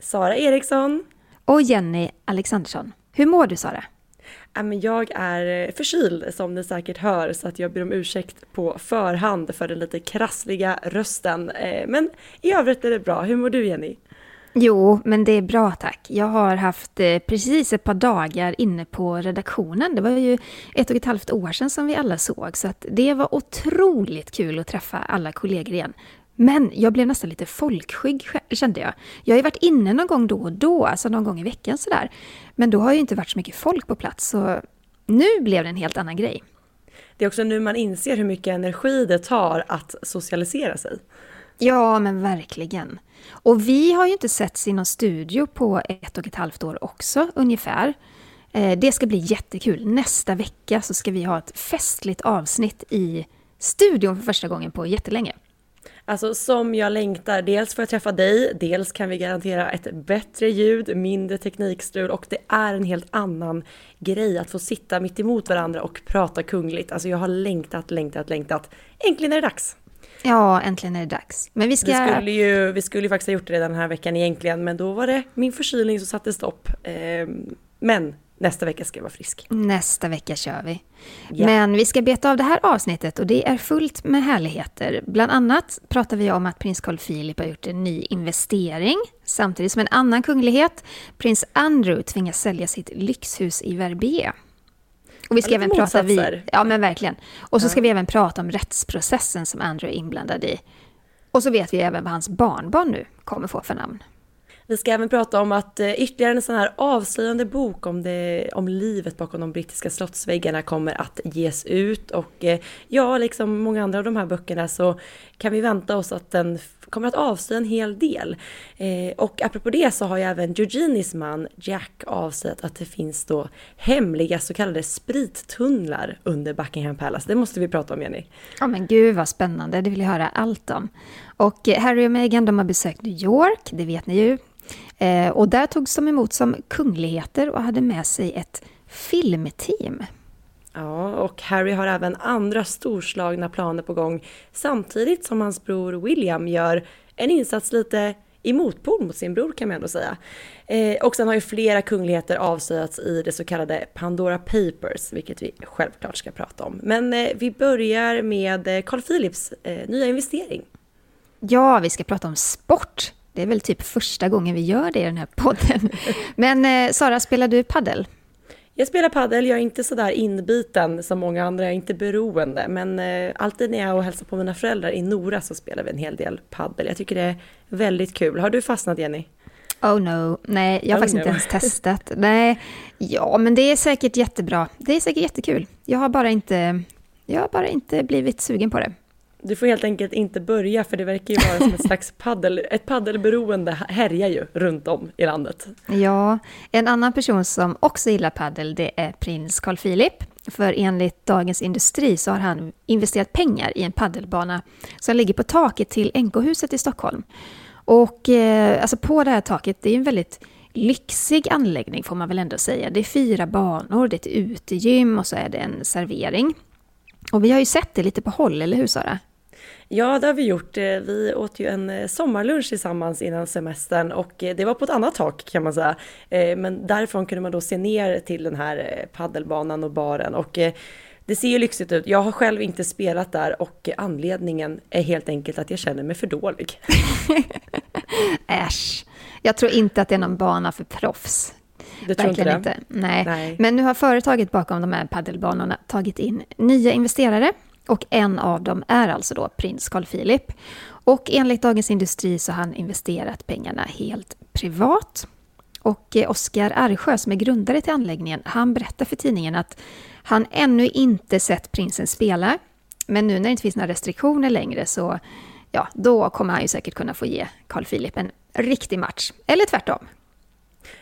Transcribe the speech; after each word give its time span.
Sara 0.00 0.36
Eriksson. 0.36 1.04
och 1.44 1.62
Jenny 1.62 2.10
Alexandersson. 2.24 2.92
Hur 3.12 3.26
mår 3.26 3.46
du 3.46 3.56
Sara? 3.56 3.84
Jag 4.82 5.10
är 5.14 5.72
förkyld 5.72 6.34
som 6.34 6.54
ni 6.54 6.64
säkert 6.64 6.98
hör 6.98 7.32
så 7.32 7.48
att 7.48 7.58
jag 7.58 7.72
ber 7.72 7.82
om 7.82 7.92
ursäkt 7.92 8.52
på 8.52 8.78
förhand 8.78 9.54
för 9.54 9.68
den 9.68 9.78
lite 9.78 10.00
krassliga 10.00 10.78
rösten. 10.82 11.50
Eh, 11.50 11.86
Men 11.88 12.10
i 12.40 12.52
övrigt 12.52 12.84
är 12.84 12.90
det 12.90 12.98
bra. 12.98 13.22
Hur 13.22 13.36
mår 13.36 13.50
du 13.50 13.66
Jenny? 13.66 13.96
Jo, 14.52 15.00
men 15.04 15.24
det 15.24 15.32
är 15.32 15.42
bra 15.42 15.70
tack. 15.70 16.06
Jag 16.08 16.26
har 16.26 16.56
haft 16.56 17.00
eh, 17.00 17.18
precis 17.18 17.72
ett 17.72 17.84
par 17.84 17.94
dagar 17.94 18.54
inne 18.58 18.84
på 18.84 19.16
redaktionen. 19.16 19.94
Det 19.94 20.02
var 20.02 20.10
ju 20.10 20.38
ett 20.74 20.90
och 20.90 20.96
ett 20.96 21.04
halvt 21.04 21.30
år 21.32 21.52
sedan 21.52 21.70
som 21.70 21.86
vi 21.86 21.96
alla 21.96 22.18
såg, 22.18 22.56
så 22.56 22.72
det 22.80 23.14
var 23.14 23.34
otroligt 23.34 24.30
kul 24.30 24.58
att 24.58 24.66
träffa 24.66 24.98
alla 24.98 25.32
kollegor 25.32 25.74
igen. 25.74 25.92
Men 26.42 26.70
jag 26.74 26.92
blev 26.92 27.06
nästan 27.06 27.30
lite 27.30 27.46
folkskygg 27.46 28.28
kände 28.50 28.80
jag. 28.80 28.92
Jag 29.24 29.34
har 29.34 29.36
ju 29.36 29.42
varit 29.42 29.56
inne 29.60 29.92
någon 29.92 30.06
gång 30.06 30.26
då 30.26 30.36
och 30.42 30.52
då, 30.52 30.86
alltså 30.86 31.08
någon 31.08 31.24
gång 31.24 31.40
i 31.40 31.42
veckan 31.42 31.78
sådär. 31.78 32.10
Men 32.54 32.70
då 32.70 32.80
har 32.80 32.92
ju 32.92 32.98
inte 32.98 33.14
varit 33.14 33.28
så 33.28 33.38
mycket 33.38 33.54
folk 33.54 33.86
på 33.86 33.94
plats, 33.94 34.28
så 34.28 34.60
nu 35.06 35.24
blev 35.40 35.64
det 35.64 35.70
en 35.70 35.76
helt 35.76 35.96
annan 35.96 36.16
grej. 36.16 36.42
Det 37.16 37.24
är 37.24 37.28
också 37.28 37.42
nu 37.42 37.60
man 37.60 37.76
inser 37.76 38.16
hur 38.16 38.24
mycket 38.24 38.54
energi 38.54 39.06
det 39.06 39.18
tar 39.18 39.64
att 39.68 39.94
socialisera 40.02 40.76
sig. 40.76 40.98
Ja, 41.58 41.98
men 41.98 42.22
verkligen. 42.22 42.98
Och 43.30 43.68
vi 43.68 43.92
har 43.92 44.06
ju 44.06 44.12
inte 44.12 44.28
setts 44.28 44.68
i 44.68 44.72
någon 44.72 44.86
studio 44.86 45.46
på 45.46 45.80
ett 45.88 46.18
och 46.18 46.26
ett 46.26 46.34
halvt 46.34 46.64
år 46.64 46.84
också, 46.84 47.30
ungefär. 47.34 47.94
Eh, 48.52 48.78
Det 48.78 48.92
ska 48.92 49.06
bli 49.06 49.18
jättekul. 49.18 49.86
Nästa 49.86 50.34
vecka 50.34 50.82
så 50.82 50.94
ska 50.94 51.10
vi 51.10 51.24
ha 51.24 51.38
ett 51.38 51.58
festligt 51.58 52.20
avsnitt 52.20 52.84
i 52.90 53.26
studion 53.58 54.16
för 54.16 54.22
första 54.22 54.48
gången 54.48 54.70
på 54.70 54.86
jättelänge. 54.86 55.34
Alltså 56.04 56.34
som 56.34 56.74
jag 56.74 56.92
längtar, 56.92 57.42
dels 57.42 57.74
för 57.74 57.82
att 57.82 57.88
träffa 57.88 58.12
dig, 58.12 58.52
dels 58.60 58.92
kan 58.92 59.08
vi 59.08 59.18
garantera 59.18 59.70
ett 59.70 59.92
bättre 59.92 60.50
ljud, 60.50 60.96
mindre 60.96 61.38
teknikstrul 61.38 62.10
och 62.10 62.26
det 62.28 62.38
är 62.48 62.74
en 62.74 62.84
helt 62.84 63.06
annan 63.10 63.64
grej 63.98 64.38
att 64.38 64.50
få 64.50 64.58
sitta 64.58 65.00
mitt 65.00 65.20
emot 65.20 65.48
varandra 65.48 65.82
och 65.82 66.00
prata 66.06 66.42
kungligt. 66.42 66.92
Alltså 66.92 67.08
jag 67.08 67.18
har 67.18 67.28
längtat, 67.28 67.90
längtat, 67.90 68.30
längtat. 68.30 68.70
Äntligen 69.08 69.32
är 69.32 69.36
det 69.36 69.46
dags! 69.46 69.76
Ja, 70.22 70.60
äntligen 70.60 70.96
är 70.96 71.00
det 71.00 71.06
dags. 71.06 71.50
Men 71.52 71.68
vi 71.68 71.76
ska... 71.76 71.92
Vi 71.92 72.12
skulle, 72.12 72.30
ju, 72.30 72.72
vi 72.72 72.82
skulle 72.82 73.02
ju 73.02 73.08
faktiskt 73.08 73.26
ha 73.26 73.32
gjort 73.32 73.46
det 73.46 73.52
redan 73.52 73.70
den 73.70 73.80
här 73.80 73.88
veckan 73.88 74.16
egentligen, 74.16 74.64
men 74.64 74.76
då 74.76 74.92
var 74.92 75.06
det 75.06 75.22
min 75.34 75.52
förkylning 75.52 76.00
som 76.00 76.06
satte 76.06 76.32
stopp. 76.32 76.68
Ehm, 76.82 77.54
Men 77.78 78.14
nästa 78.40 78.66
vecka 78.66 78.84
ska 78.84 78.98
jag 78.98 79.02
vara 79.02 79.12
frisk. 79.12 79.46
Nästa 79.48 80.08
vecka 80.08 80.36
kör 80.36 80.62
vi. 80.64 80.82
Ja. 81.28 81.46
Men 81.46 81.72
vi 81.72 81.86
ska 81.86 82.02
beta 82.02 82.30
av 82.30 82.36
det 82.36 82.42
här 82.42 82.60
avsnittet 82.62 83.18
och 83.18 83.26
det 83.26 83.48
är 83.48 83.56
fullt 83.56 84.04
med 84.04 84.24
härligheter. 84.24 85.02
Bland 85.06 85.32
annat 85.32 85.78
pratar 85.88 86.16
vi 86.16 86.30
om 86.30 86.46
att 86.46 86.58
prins 86.58 86.80
Carl 86.80 86.98
Philip 86.98 87.38
har 87.38 87.46
gjort 87.46 87.66
en 87.66 87.84
ny 87.84 88.06
investering. 88.10 88.96
Samtidigt 89.24 89.72
som 89.72 89.80
en 89.80 89.88
annan 89.90 90.22
kunglighet, 90.22 90.84
prins 91.18 91.44
Andrew, 91.52 92.02
tvingas 92.02 92.40
sälja 92.40 92.66
sitt 92.66 92.90
lyxhus 92.94 93.62
i 93.62 93.76
Verbier. 93.76 94.32
Och 95.30 95.36
vi 95.36 95.42
ska 95.42 95.54
även 95.54 95.70
prata... 95.70 96.02
Vi, 96.02 96.16
motsatser. 96.16 96.44
ja, 96.52 96.64
men 96.64 96.80
verkligen. 96.80 97.16
Och 97.38 97.62
så 97.62 97.68
ska 97.68 97.80
vi 97.80 97.88
även 97.88 98.06
prata 98.06 98.40
om 98.40 98.50
rättsprocessen 98.50 99.46
som 99.46 99.60
Andrew 99.60 99.96
är 99.96 99.98
inblandad 99.98 100.44
i. 100.44 100.60
Och 101.30 101.42
så 101.42 101.50
vet 101.50 101.74
vi 101.74 101.80
även 101.80 102.04
vad 102.04 102.12
hans 102.12 102.28
barnbarn 102.28 102.88
nu 102.88 103.04
kommer 103.24 103.46
få 103.46 103.60
för 103.62 103.74
namn. 103.74 104.02
Vi 104.70 104.76
ska 104.76 104.90
även 104.90 105.08
prata 105.08 105.40
om 105.40 105.52
att 105.52 105.80
eh, 105.80 106.02
ytterligare 106.02 106.32
en 106.32 106.42
sån 106.42 106.54
här 106.54 106.72
avslöjande 106.76 107.44
bok 107.44 107.86
om, 107.86 108.02
det, 108.02 108.48
om 108.54 108.68
livet 108.68 109.16
bakom 109.16 109.40
de 109.40 109.52
brittiska 109.52 109.90
slottsväggarna 109.90 110.62
kommer 110.62 111.00
att 111.00 111.20
ges 111.24 111.64
ut. 111.64 112.10
Och 112.10 112.44
eh, 112.44 112.60
ja, 112.88 113.18
liksom 113.18 113.58
många 113.58 113.82
andra 113.82 113.98
av 113.98 114.04
de 114.04 114.16
här 114.16 114.26
böckerna 114.26 114.68
så 114.68 115.00
kan 115.38 115.52
vi 115.52 115.60
vänta 115.60 115.96
oss 115.96 116.12
att 116.12 116.30
den 116.30 116.58
kommer 116.90 117.08
att 117.08 117.14
avslöja 117.14 117.58
en 117.58 117.68
hel 117.68 117.98
del. 117.98 118.36
Eh, 118.76 119.12
och 119.16 119.42
apropå 119.42 119.70
det 119.70 119.94
så 119.94 120.04
har 120.04 120.16
ju 120.16 120.22
även 120.22 120.52
Georginis 120.52 121.14
man 121.14 121.48
Jack 121.56 122.02
avslöjat 122.06 122.64
att 122.64 122.74
det 122.74 122.84
finns 122.84 123.24
då 123.24 123.48
hemliga 123.76 124.38
så 124.38 124.54
kallade 124.54 124.82
sprittunnlar 124.82 126.20
under 126.22 126.54
Buckingham 126.54 126.96
Palace. 126.96 127.28
Det 127.28 127.34
måste 127.34 127.60
vi 127.60 127.68
prata 127.68 127.94
om 127.94 128.02
Jenny. 128.02 128.24
Ja 128.60 128.66
men 128.66 128.86
gud 128.86 129.16
vad 129.16 129.28
spännande, 129.28 129.80
det 129.80 129.90
vill 129.90 130.00
jag 130.00 130.08
höra 130.08 130.28
allt 130.28 130.70
om. 130.70 130.88
Och 131.36 131.68
eh, 131.68 131.80
Harry 131.80 132.06
och 132.06 132.10
Meghan 132.10 132.44
de 132.44 132.58
har 132.58 132.64
besökt 132.64 133.02
New 133.02 133.22
York, 133.22 133.68
det 133.70 133.84
vet 133.84 134.06
ni 134.06 134.16
ju. 134.16 134.38
Eh, 134.98 135.28
och 135.28 135.48
där 135.48 135.66
togs 135.66 135.96
de 135.96 136.08
emot 136.08 136.32
som 136.32 136.56
kungligheter 136.68 137.50
och 137.50 137.62
hade 137.62 137.80
med 137.80 138.06
sig 138.06 138.32
ett 138.32 138.62
filmteam. 138.86 140.02
Ja, 140.72 141.14
och 141.14 141.42
Harry 141.42 141.72
har 141.72 141.86
även 141.86 142.16
andra 142.16 142.64
storslagna 142.64 143.48
planer 143.48 143.82
på 143.82 143.94
gång 143.94 144.24
samtidigt 144.52 145.24
som 145.24 145.40
hans 145.40 145.64
bror 145.64 145.92
William 145.92 146.48
gör 146.48 146.86
en 147.16 147.30
insats 147.30 147.72
lite 147.72 148.14
i 148.42 148.52
motpol 148.52 149.04
mot 149.04 149.16
sin 149.16 149.34
bror 149.34 149.52
kan 149.52 149.68
man 149.68 149.74
ändå 149.74 149.88
säga. 149.88 150.16
Eh, 150.66 150.96
och 150.96 151.16
sen 151.16 151.26
har 151.26 151.34
ju 151.34 151.40
flera 151.40 151.82
kungligheter 151.82 152.36
avslöjats 152.36 152.98
i 152.98 153.22
det 153.22 153.32
så 153.32 153.44
kallade 153.44 153.86
Pandora 153.94 154.38
Papers, 154.38 155.12
vilket 155.12 155.42
vi 155.42 155.52
självklart 155.62 156.16
ska 156.16 156.30
prata 156.30 156.64
om. 156.64 156.80
Men 156.82 157.12
eh, 157.12 157.30
vi 157.34 157.50
börjar 157.50 158.22
med 158.22 158.68
eh, 158.68 158.82
Carl 158.82 159.00
Philips 159.00 159.52
eh, 159.62 159.88
nya 159.88 160.06
investering. 160.06 160.62
Ja, 161.40 161.78
vi 161.78 161.90
ska 161.90 162.04
prata 162.04 162.28
om 162.28 162.36
sport. 162.36 163.12
Det 163.32 163.42
är 163.42 163.46
väl 163.46 163.60
typ 163.60 163.82
första 163.82 164.28
gången 164.28 164.54
vi 164.54 164.60
gör 164.60 164.90
det 164.92 165.00
i 165.00 165.04
den 165.04 165.16
här 165.16 165.28
podden. 165.34 165.90
Men 166.36 166.64
eh, 166.64 166.92
Sara, 166.92 167.20
spelar 167.20 167.48
du 167.48 167.62
paddel? 167.62 168.06
Jag 168.74 168.88
spelar 168.88 169.08
padel, 169.08 169.46
jag 169.46 169.58
är 169.58 169.62
inte 169.62 169.84
sådär 169.84 170.10
inbiten 170.10 171.02
som 171.02 171.18
många 171.18 171.44
andra, 171.44 171.64
jag 171.64 171.70
är 171.70 171.74
inte 171.74 171.94
beroende. 171.94 172.66
Men 172.68 172.98
eh, 172.98 173.32
alltid 173.36 173.70
när 173.70 173.78
jag 173.78 173.88
är 173.88 173.94
och 173.94 174.04
hälsar 174.04 174.24
på 174.24 174.36
mina 174.36 174.54
föräldrar 174.54 174.90
i 174.90 175.02
Nora 175.02 175.40
så 175.40 175.54
spelar 175.54 175.82
vi 175.82 175.90
en 175.90 175.98
hel 175.98 176.16
del 176.16 176.40
padel. 176.50 176.86
Jag 176.86 176.96
tycker 176.96 177.14
det 177.14 177.20
är 177.20 177.36
väldigt 177.68 178.14
kul. 178.14 178.40
Har 178.40 178.50
du 178.50 178.62
fastnat 178.62 178.98
Jenny? 178.98 179.24
Oh 179.82 180.00
no, 180.00 180.38
nej, 180.42 180.80
jag 180.82 180.96
har 180.96 180.98
Oh 180.98 181.00
faktiskt 181.00 181.14
no. 181.14 181.18
inte 181.18 181.28
ens 181.28 181.46
testat. 181.46 182.12
Nej, 182.16 182.60
ja, 182.98 183.38
men 183.38 183.54
det 183.54 183.62
är 183.62 183.76
säkert 183.76 184.16
jättebra. 184.16 184.68
Det 184.78 184.96
är 184.96 185.00
säkert 185.00 185.22
jättekul. 185.22 185.66
Jag 185.84 185.98
har 185.98 186.08
bara 186.08 186.30
inte, 186.30 186.82
jag 187.26 187.40
har 187.40 187.48
bara 187.48 187.68
inte 187.68 188.02
blivit 188.02 188.40
sugen 188.40 188.70
på 188.70 188.78
det. 188.78 188.92
Du 189.42 189.56
får 189.56 189.66
helt 189.66 189.84
enkelt 189.84 190.12
inte 190.12 190.40
börja 190.40 190.84
för 190.84 190.96
det 190.96 191.04
verkar 191.04 191.34
ju 191.34 191.48
vara 191.48 191.58
som 191.58 191.74
ett 191.74 191.86
slags 191.86 192.12
paddel, 192.18 192.60
ett 192.70 192.86
paddelberoende 192.86 193.72
härjar 193.88 194.28
ju 194.28 194.46
runt 194.52 194.88
om 194.88 195.10
i 195.16 195.26
landet. 195.26 195.66
Ja, 195.86 196.38
en 196.72 196.88
annan 196.88 197.12
person 197.12 197.44
som 197.44 197.76
också 197.80 198.10
gillar 198.10 198.30
paddel 198.30 198.74
det 198.74 198.90
är 198.96 199.12
prins 199.12 199.60
Carl 199.60 199.76
Philip. 199.76 200.24
För 200.46 200.74
enligt 200.76 201.26
Dagens 201.26 201.62
Industri 201.62 202.16
så 202.16 202.30
har 202.30 202.38
han 202.38 202.72
investerat 202.86 203.32
pengar 203.32 203.78
i 203.78 203.82
en 203.82 203.92
paddelbana 203.92 204.62
som 205.00 205.16
ligger 205.16 205.34
på 205.34 205.42
taket 205.42 205.88
till 205.88 206.10
NK-huset 206.14 206.72
i 206.72 206.78
Stockholm. 206.78 207.22
Och 207.72 208.28
eh, 208.28 208.82
alltså 208.82 208.96
på 208.96 209.24
det 209.24 209.30
här 209.30 209.40
taket, 209.40 209.76
det 209.80 209.90
är 209.90 209.96
en 209.96 210.04
väldigt 210.04 210.44
lyxig 210.72 211.48
anläggning 211.50 212.02
får 212.02 212.16
man 212.16 212.28
väl 212.28 212.38
ändå 212.38 212.58
säga. 212.58 212.90
Det 212.90 213.00
är 213.00 213.04
fyra 213.04 213.46
banor, 213.46 214.08
det 214.08 214.14
är 214.14 214.18
ett 214.18 214.50
utegym 214.50 215.18
och 215.18 215.26
så 215.26 215.36
är 215.36 215.48
det 215.48 215.58
en 215.58 215.84
servering. 215.84 216.54
Och 217.32 217.44
vi 217.44 217.50
har 217.50 217.58
ju 217.58 217.64
sett 217.64 217.94
det 217.94 218.02
lite 218.02 218.22
på 218.22 218.30
håll, 218.30 218.62
eller 218.62 218.76
hur 218.76 218.86
Sara? 218.86 219.18
Ja, 219.88 220.18
det 220.18 220.26
har 220.26 220.34
vi 220.34 220.42
gjort. 220.46 220.76
Eh, 220.76 220.82
Vi 220.82 221.32
åt 221.36 221.60
ju 221.60 221.66
en 221.66 221.90
eh, 221.90 222.06
sommarlunch 222.06 222.68
tillsammans 222.68 223.22
innan 223.22 223.46
semestern 223.46 224.12
och 224.12 224.42
eh, 224.42 224.56
det 224.56 224.64
var 224.64 224.74
på 224.74 224.84
ett 224.84 224.90
annat 224.90 225.14
tak 225.14 225.44
kan 225.44 225.62
man 225.62 225.72
säga. 225.72 225.96
Men 226.56 226.86
därifrån 226.86 227.26
kunde 227.26 227.40
man 227.42 227.52
då 227.52 227.60
se 227.60 227.78
ner 227.78 228.18
till 228.20 228.42
den 228.42 228.56
här 228.56 229.06
paddelbanan 229.12 229.84
och 229.84 229.90
baren 229.90 230.34
och 230.34 230.58
det 231.24 231.36
ser 231.36 231.48
ju 231.48 231.58
lyxigt 231.58 231.92
ut. 231.92 232.06
Jag 232.06 232.22
har 232.22 232.32
själv 232.32 232.62
inte 232.62 232.84
spelat 232.84 233.32
där 233.32 233.62
och 233.62 233.88
anledningen 233.96 234.80
är 234.90 235.02
helt 235.02 235.28
enkelt 235.28 235.58
att 235.58 235.70
jag 235.70 235.78
känner 235.78 236.02
mig 236.02 236.16
för 236.16 236.26
dålig. 236.26 236.80
Äsch. 238.46 239.04
Jag 239.42 239.56
tror 239.56 239.72
inte 239.72 240.02
att 240.02 240.08
det 240.08 240.14
är 240.14 240.18
någon 240.18 240.36
bana 240.36 240.72
för 240.72 240.84
proffs. 240.84 241.54
Du 242.06 242.14
tror 242.14 242.28
inte 242.28 242.44
Verkligen 242.44 242.62
det? 242.62 242.70
inte. 242.70 242.82
Nej. 242.88 243.24
Nej. 243.24 243.56
Men 243.58 243.76
nu 243.76 243.82
har 243.82 243.94
företaget 243.94 244.50
bakom 244.50 244.80
de 244.80 244.92
här 244.92 245.06
paddelbanorna 245.06 245.78
tagit 245.86 246.18
in 246.18 246.42
nya 246.56 246.92
investerare 246.92 247.52
och 247.88 248.04
en 248.10 248.38
av 248.38 248.62
dem 248.62 248.84
är 248.88 249.08
alltså 249.08 249.34
då 249.34 249.48
prins 249.56 249.88
Carl 249.88 250.06
Philip. 250.06 250.52
Och 251.04 251.30
enligt 251.32 251.62
Dagens 251.62 251.90
Industri 251.90 252.38
så 252.38 252.52
har 252.52 252.56
han 252.58 252.74
investerat 252.74 253.46
pengarna 253.46 253.82
helt 253.82 254.36
privat. 254.52 255.26
Och 255.82 256.16
eh, 256.16 256.30
Oskar 256.30 256.72
Arsjö 256.76 257.18
som 257.18 257.32
är 257.32 257.36
grundare 257.36 257.80
till 257.80 257.92
anläggningen, 257.92 258.42
han 258.44 258.74
berättar 258.74 259.04
för 259.04 259.16
tidningen 259.16 259.54
att 259.54 259.80
han 260.22 260.46
ännu 260.50 260.86
inte 260.86 261.40
sett 261.40 261.72
prinsen 261.72 262.06
spela. 262.06 262.58
Men 263.06 263.26
nu 263.26 263.34
när 263.34 263.40
det 263.40 263.50
inte 263.50 263.62
finns 263.62 263.76
några 263.76 263.88
restriktioner 263.88 264.50
längre 264.50 264.86
så 264.86 265.18
ja, 265.72 265.88
då 265.94 266.30
kommer 266.30 266.52
han 266.52 266.62
ju 266.62 266.68
säkert 266.68 266.94
kunna 266.94 267.14
få 267.14 267.26
ge 267.26 267.46
Carl 267.66 267.84
Philip 267.84 268.16
en 268.16 268.30
riktig 268.52 268.98
match. 268.98 269.32
Eller 269.46 269.66
tvärtom. 269.66 270.06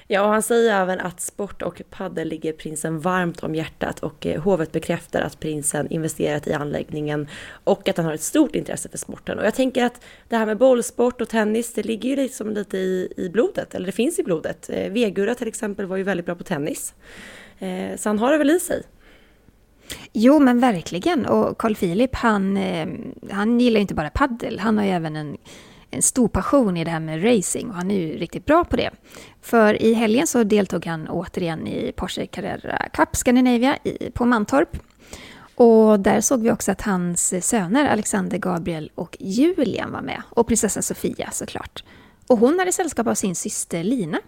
Ja, 0.07 0.23
och 0.23 0.29
han 0.29 0.43
säger 0.43 0.83
även 0.83 1.01
att 1.01 1.21
sport 1.21 1.63
och 1.63 1.83
paddel 1.91 2.29
ligger 2.29 2.53
prinsen 2.53 3.01
varmt 3.01 3.43
om 3.43 3.55
hjärtat 3.55 4.01
och 4.01 4.27
eh, 4.27 4.43
hovet 4.43 4.73
bekräftar 4.73 5.21
att 5.21 5.41
prinsen 5.41 5.91
investerat 5.91 6.47
i 6.47 6.53
anläggningen 6.53 7.29
och 7.65 7.89
att 7.89 7.97
han 7.97 8.07
har 8.07 8.15
ett 8.15 8.23
stort 8.23 8.55
intresse 8.55 8.89
för 8.89 8.99
sporten. 8.99 9.39
Och 9.39 9.47
jag 9.47 9.55
tänker 9.55 9.85
att 9.85 10.01
det 10.29 10.37
här 10.37 10.47
med 10.47 10.59
bollsport 10.59 11.21
och 11.21 11.29
tennis, 11.29 11.73
det 11.73 11.83
ligger 11.83 12.09
ju 12.09 12.17
liksom 12.17 12.51
lite 12.51 12.79
i, 12.79 13.13
i 13.17 13.29
blodet, 13.29 13.75
eller 13.75 13.87
det 13.87 13.93
finns 13.93 14.19
i 14.19 14.23
blodet. 14.23 14.71
Eh, 14.71 14.93
Vegura 14.93 15.35
till 15.35 15.49
exempel 15.49 15.87
var 15.87 15.97
ju 15.97 16.03
väldigt 16.03 16.27
bra 16.27 16.35
på 16.35 16.45
tennis. 16.45 16.95
Eh, 17.59 17.97
så 17.97 18.09
han 18.09 18.19
har 18.19 18.33
det 18.33 18.39
väl 18.39 18.51
i 18.51 18.61
sig. 18.61 18.83
Jo, 20.13 20.39
men 20.39 20.61
verkligen. 20.61 21.27
Och 21.27 21.59
Carl 21.59 21.75
Philip, 21.75 22.15
han, 22.15 22.57
eh, 22.57 22.89
han 23.31 23.61
gillar 23.61 23.77
ju 23.77 23.83
inte 23.83 23.95
bara 23.95 24.11
paddel, 24.11 24.59
han 24.59 24.79
har 24.79 24.85
ju 24.85 24.91
även 24.91 25.17
en 25.17 25.37
en 25.91 26.03
stor 26.03 26.29
passion 26.29 26.77
i 26.77 26.85
det 26.85 26.91
här 26.91 27.01
med 27.01 27.25
racing 27.25 27.71
och 27.71 27.75
han 27.75 27.91
är 27.91 27.95
ju 27.95 28.19
riktigt 28.19 28.47
bra 28.47 28.65
på 28.65 28.77
det. 28.77 28.91
För 29.43 29.83
i 29.83 29.95
helgen 29.95 30.27
så 30.27 30.45
deltog 30.45 30.87
han 30.87 31.09
återigen 31.09 31.67
i 31.67 31.93
Porsche 31.97 32.27
Carrera 32.27 32.89
Cup 32.93 33.17
Scandinavia 33.17 33.79
i, 33.85 34.11
på 34.11 34.25
Mantorp. 34.25 34.79
Och 35.55 36.01
där 36.01 36.21
såg 36.21 36.43
vi 36.43 36.51
också 36.51 36.73
att 36.73 36.83
hans 36.83 37.47
söner 37.47 37.89
Alexander, 37.89 38.39
Gabriel 38.39 38.91
och 38.95 39.17
Julian 39.21 39.93
var 39.93 40.03
med. 40.03 40.23
Och 40.31 40.47
prinsessan 40.47 40.83
Sofia 40.83 41.31
såklart. 41.31 41.85
Och 42.27 42.39
hon 42.39 42.59
hade 42.59 42.73
sällskap 42.73 43.07
av 43.07 43.15
sin 43.15 43.35
syster 43.35 43.85
Lina. 43.85 44.21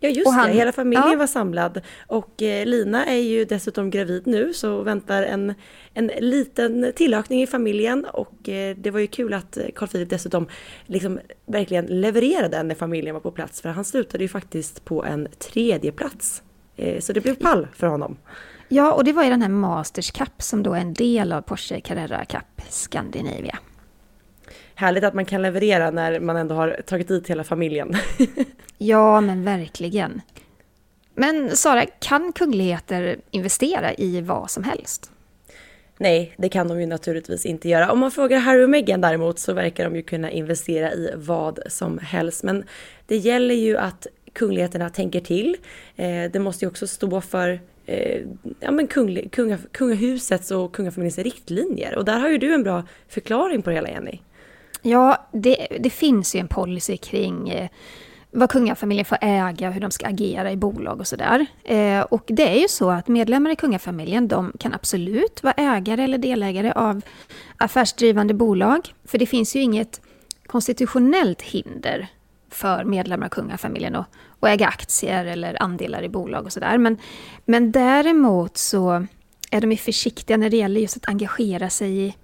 Ja 0.00 0.08
just 0.08 0.30
han, 0.30 0.48
det, 0.48 0.54
hela 0.54 0.72
familjen 0.72 1.10
ja. 1.10 1.18
var 1.18 1.26
samlad. 1.26 1.80
Och 2.06 2.42
eh, 2.42 2.66
Lina 2.66 3.06
är 3.06 3.16
ju 3.16 3.44
dessutom 3.44 3.90
gravid 3.90 4.26
nu 4.26 4.54
så 4.54 4.82
väntar 4.82 5.22
en, 5.22 5.54
en 5.94 6.06
liten 6.06 6.92
tillökning 6.96 7.42
i 7.42 7.46
familjen. 7.46 8.04
Och 8.04 8.48
eh, 8.48 8.76
det 8.76 8.90
var 8.90 9.00
ju 9.00 9.06
kul 9.06 9.34
att 9.34 9.58
Carl 9.74 9.88
Philip 9.88 10.10
dessutom 10.10 10.46
liksom 10.86 11.20
verkligen 11.46 11.86
levererade 11.86 12.62
när 12.62 12.74
familjen 12.74 13.14
var 13.14 13.20
på 13.20 13.30
plats. 13.30 13.60
För 13.60 13.68
han 13.68 13.84
slutade 13.84 14.24
ju 14.24 14.28
faktiskt 14.28 14.84
på 14.84 15.04
en 15.04 15.28
tredje 15.38 15.92
plats. 15.92 16.42
Eh, 16.76 17.00
så 17.00 17.12
det 17.12 17.20
blev 17.20 17.34
pall 17.34 17.68
för 17.74 17.86
honom. 17.86 18.16
Ja, 18.68 18.92
och 18.92 19.04
det 19.04 19.12
var 19.12 19.24
ju 19.24 19.30
den 19.30 19.42
här 19.42 19.48
Masters 19.48 20.10
Cup 20.10 20.42
som 20.42 20.62
då 20.62 20.74
är 20.74 20.80
en 20.80 20.94
del 20.94 21.32
av 21.32 21.42
Porsche 21.42 21.80
Carrera 21.80 22.24
Cup 22.24 22.62
Scandinavia 22.68 23.58
härligt 24.76 25.04
att 25.04 25.14
man 25.14 25.24
kan 25.24 25.42
leverera 25.42 25.90
när 25.90 26.20
man 26.20 26.36
ändå 26.36 26.54
har 26.54 26.80
tagit 26.86 27.08
dit 27.08 27.30
hela 27.30 27.44
familjen. 27.44 27.96
ja, 28.78 29.20
men 29.20 29.44
verkligen. 29.44 30.20
Men 31.14 31.56
Sara, 31.56 31.86
kan 31.86 32.32
kungligheter 32.32 33.16
investera 33.30 33.94
i 33.94 34.20
vad 34.20 34.50
som 34.50 34.64
helst? 34.64 35.10
Nej, 35.98 36.34
det 36.36 36.48
kan 36.48 36.68
de 36.68 36.80
ju 36.80 36.86
naturligtvis 36.86 37.46
inte 37.46 37.68
göra. 37.68 37.92
Om 37.92 37.98
man 37.98 38.10
frågar 38.10 38.38
Harry 38.38 38.64
och 38.64 38.70
Meghan 38.70 39.00
däremot 39.00 39.38
så 39.38 39.52
verkar 39.52 39.84
de 39.84 39.96
ju 39.96 40.02
kunna 40.02 40.30
investera 40.30 40.92
i 40.92 41.12
vad 41.16 41.58
som 41.66 41.98
helst. 41.98 42.42
Men 42.42 42.64
det 43.06 43.16
gäller 43.16 43.54
ju 43.54 43.76
att 43.76 44.06
kungligheterna 44.32 44.90
tänker 44.90 45.20
till. 45.20 45.56
Eh, 45.96 46.30
det 46.32 46.38
måste 46.38 46.64
ju 46.64 46.68
också 46.68 46.86
stå 46.86 47.20
för 47.20 47.60
eh, 47.86 48.20
ja, 48.60 48.70
men 48.70 48.86
kungl, 48.86 49.28
kunga, 49.32 49.58
kungahusets 49.72 50.50
och 50.50 50.74
kungafamiljens 50.74 51.18
riktlinjer. 51.18 51.96
Och 51.96 52.04
där 52.04 52.18
har 52.18 52.28
ju 52.28 52.38
du 52.38 52.54
en 52.54 52.62
bra 52.62 52.84
förklaring 53.08 53.62
på 53.62 53.70
det 53.70 53.76
hela, 53.76 53.88
Jenny. 53.88 54.20
Ja, 54.86 55.28
det, 55.32 55.66
det 55.80 55.90
finns 55.90 56.34
ju 56.34 56.40
en 56.40 56.48
policy 56.48 56.96
kring 56.96 57.48
eh, 57.48 57.68
vad 58.30 58.50
kungafamiljen 58.50 59.04
får 59.04 59.18
äga, 59.20 59.70
hur 59.70 59.80
de 59.80 59.90
ska 59.90 60.06
agera 60.06 60.52
i 60.52 60.56
bolag 60.56 61.00
och 61.00 61.06
sådär. 61.06 61.46
Eh, 61.64 62.00
och 62.00 62.24
det 62.26 62.48
är 62.48 62.60
ju 62.60 62.68
så 62.68 62.90
att 62.90 63.08
medlemmar 63.08 63.50
i 63.50 63.56
kungafamiljen, 63.56 64.28
de 64.28 64.52
kan 64.58 64.74
absolut 64.74 65.42
vara 65.42 65.54
ägare 65.56 66.04
eller 66.04 66.18
delägare 66.18 66.72
av 66.72 67.00
affärsdrivande 67.56 68.34
bolag. 68.34 68.94
För 69.04 69.18
det 69.18 69.26
finns 69.26 69.56
ju 69.56 69.60
inget 69.60 70.00
konstitutionellt 70.46 71.42
hinder 71.42 72.08
för 72.50 72.84
medlemmar 72.84 73.26
av 73.26 73.30
kungafamiljen 73.30 73.94
att, 73.94 74.06
att 74.40 74.48
äga 74.48 74.66
aktier 74.66 75.24
eller 75.24 75.62
andelar 75.62 76.02
i 76.02 76.08
bolag 76.08 76.44
och 76.44 76.52
sådär. 76.52 76.78
Men, 76.78 76.98
men 77.44 77.72
däremot 77.72 78.56
så 78.56 79.06
är 79.50 79.60
de 79.60 79.70
ju 79.70 79.76
försiktiga 79.78 80.36
när 80.36 80.50
det 80.50 80.56
gäller 80.56 80.80
just 80.80 80.96
att 80.96 81.08
engagera 81.08 81.70
sig 81.70 82.06
i 82.06 82.14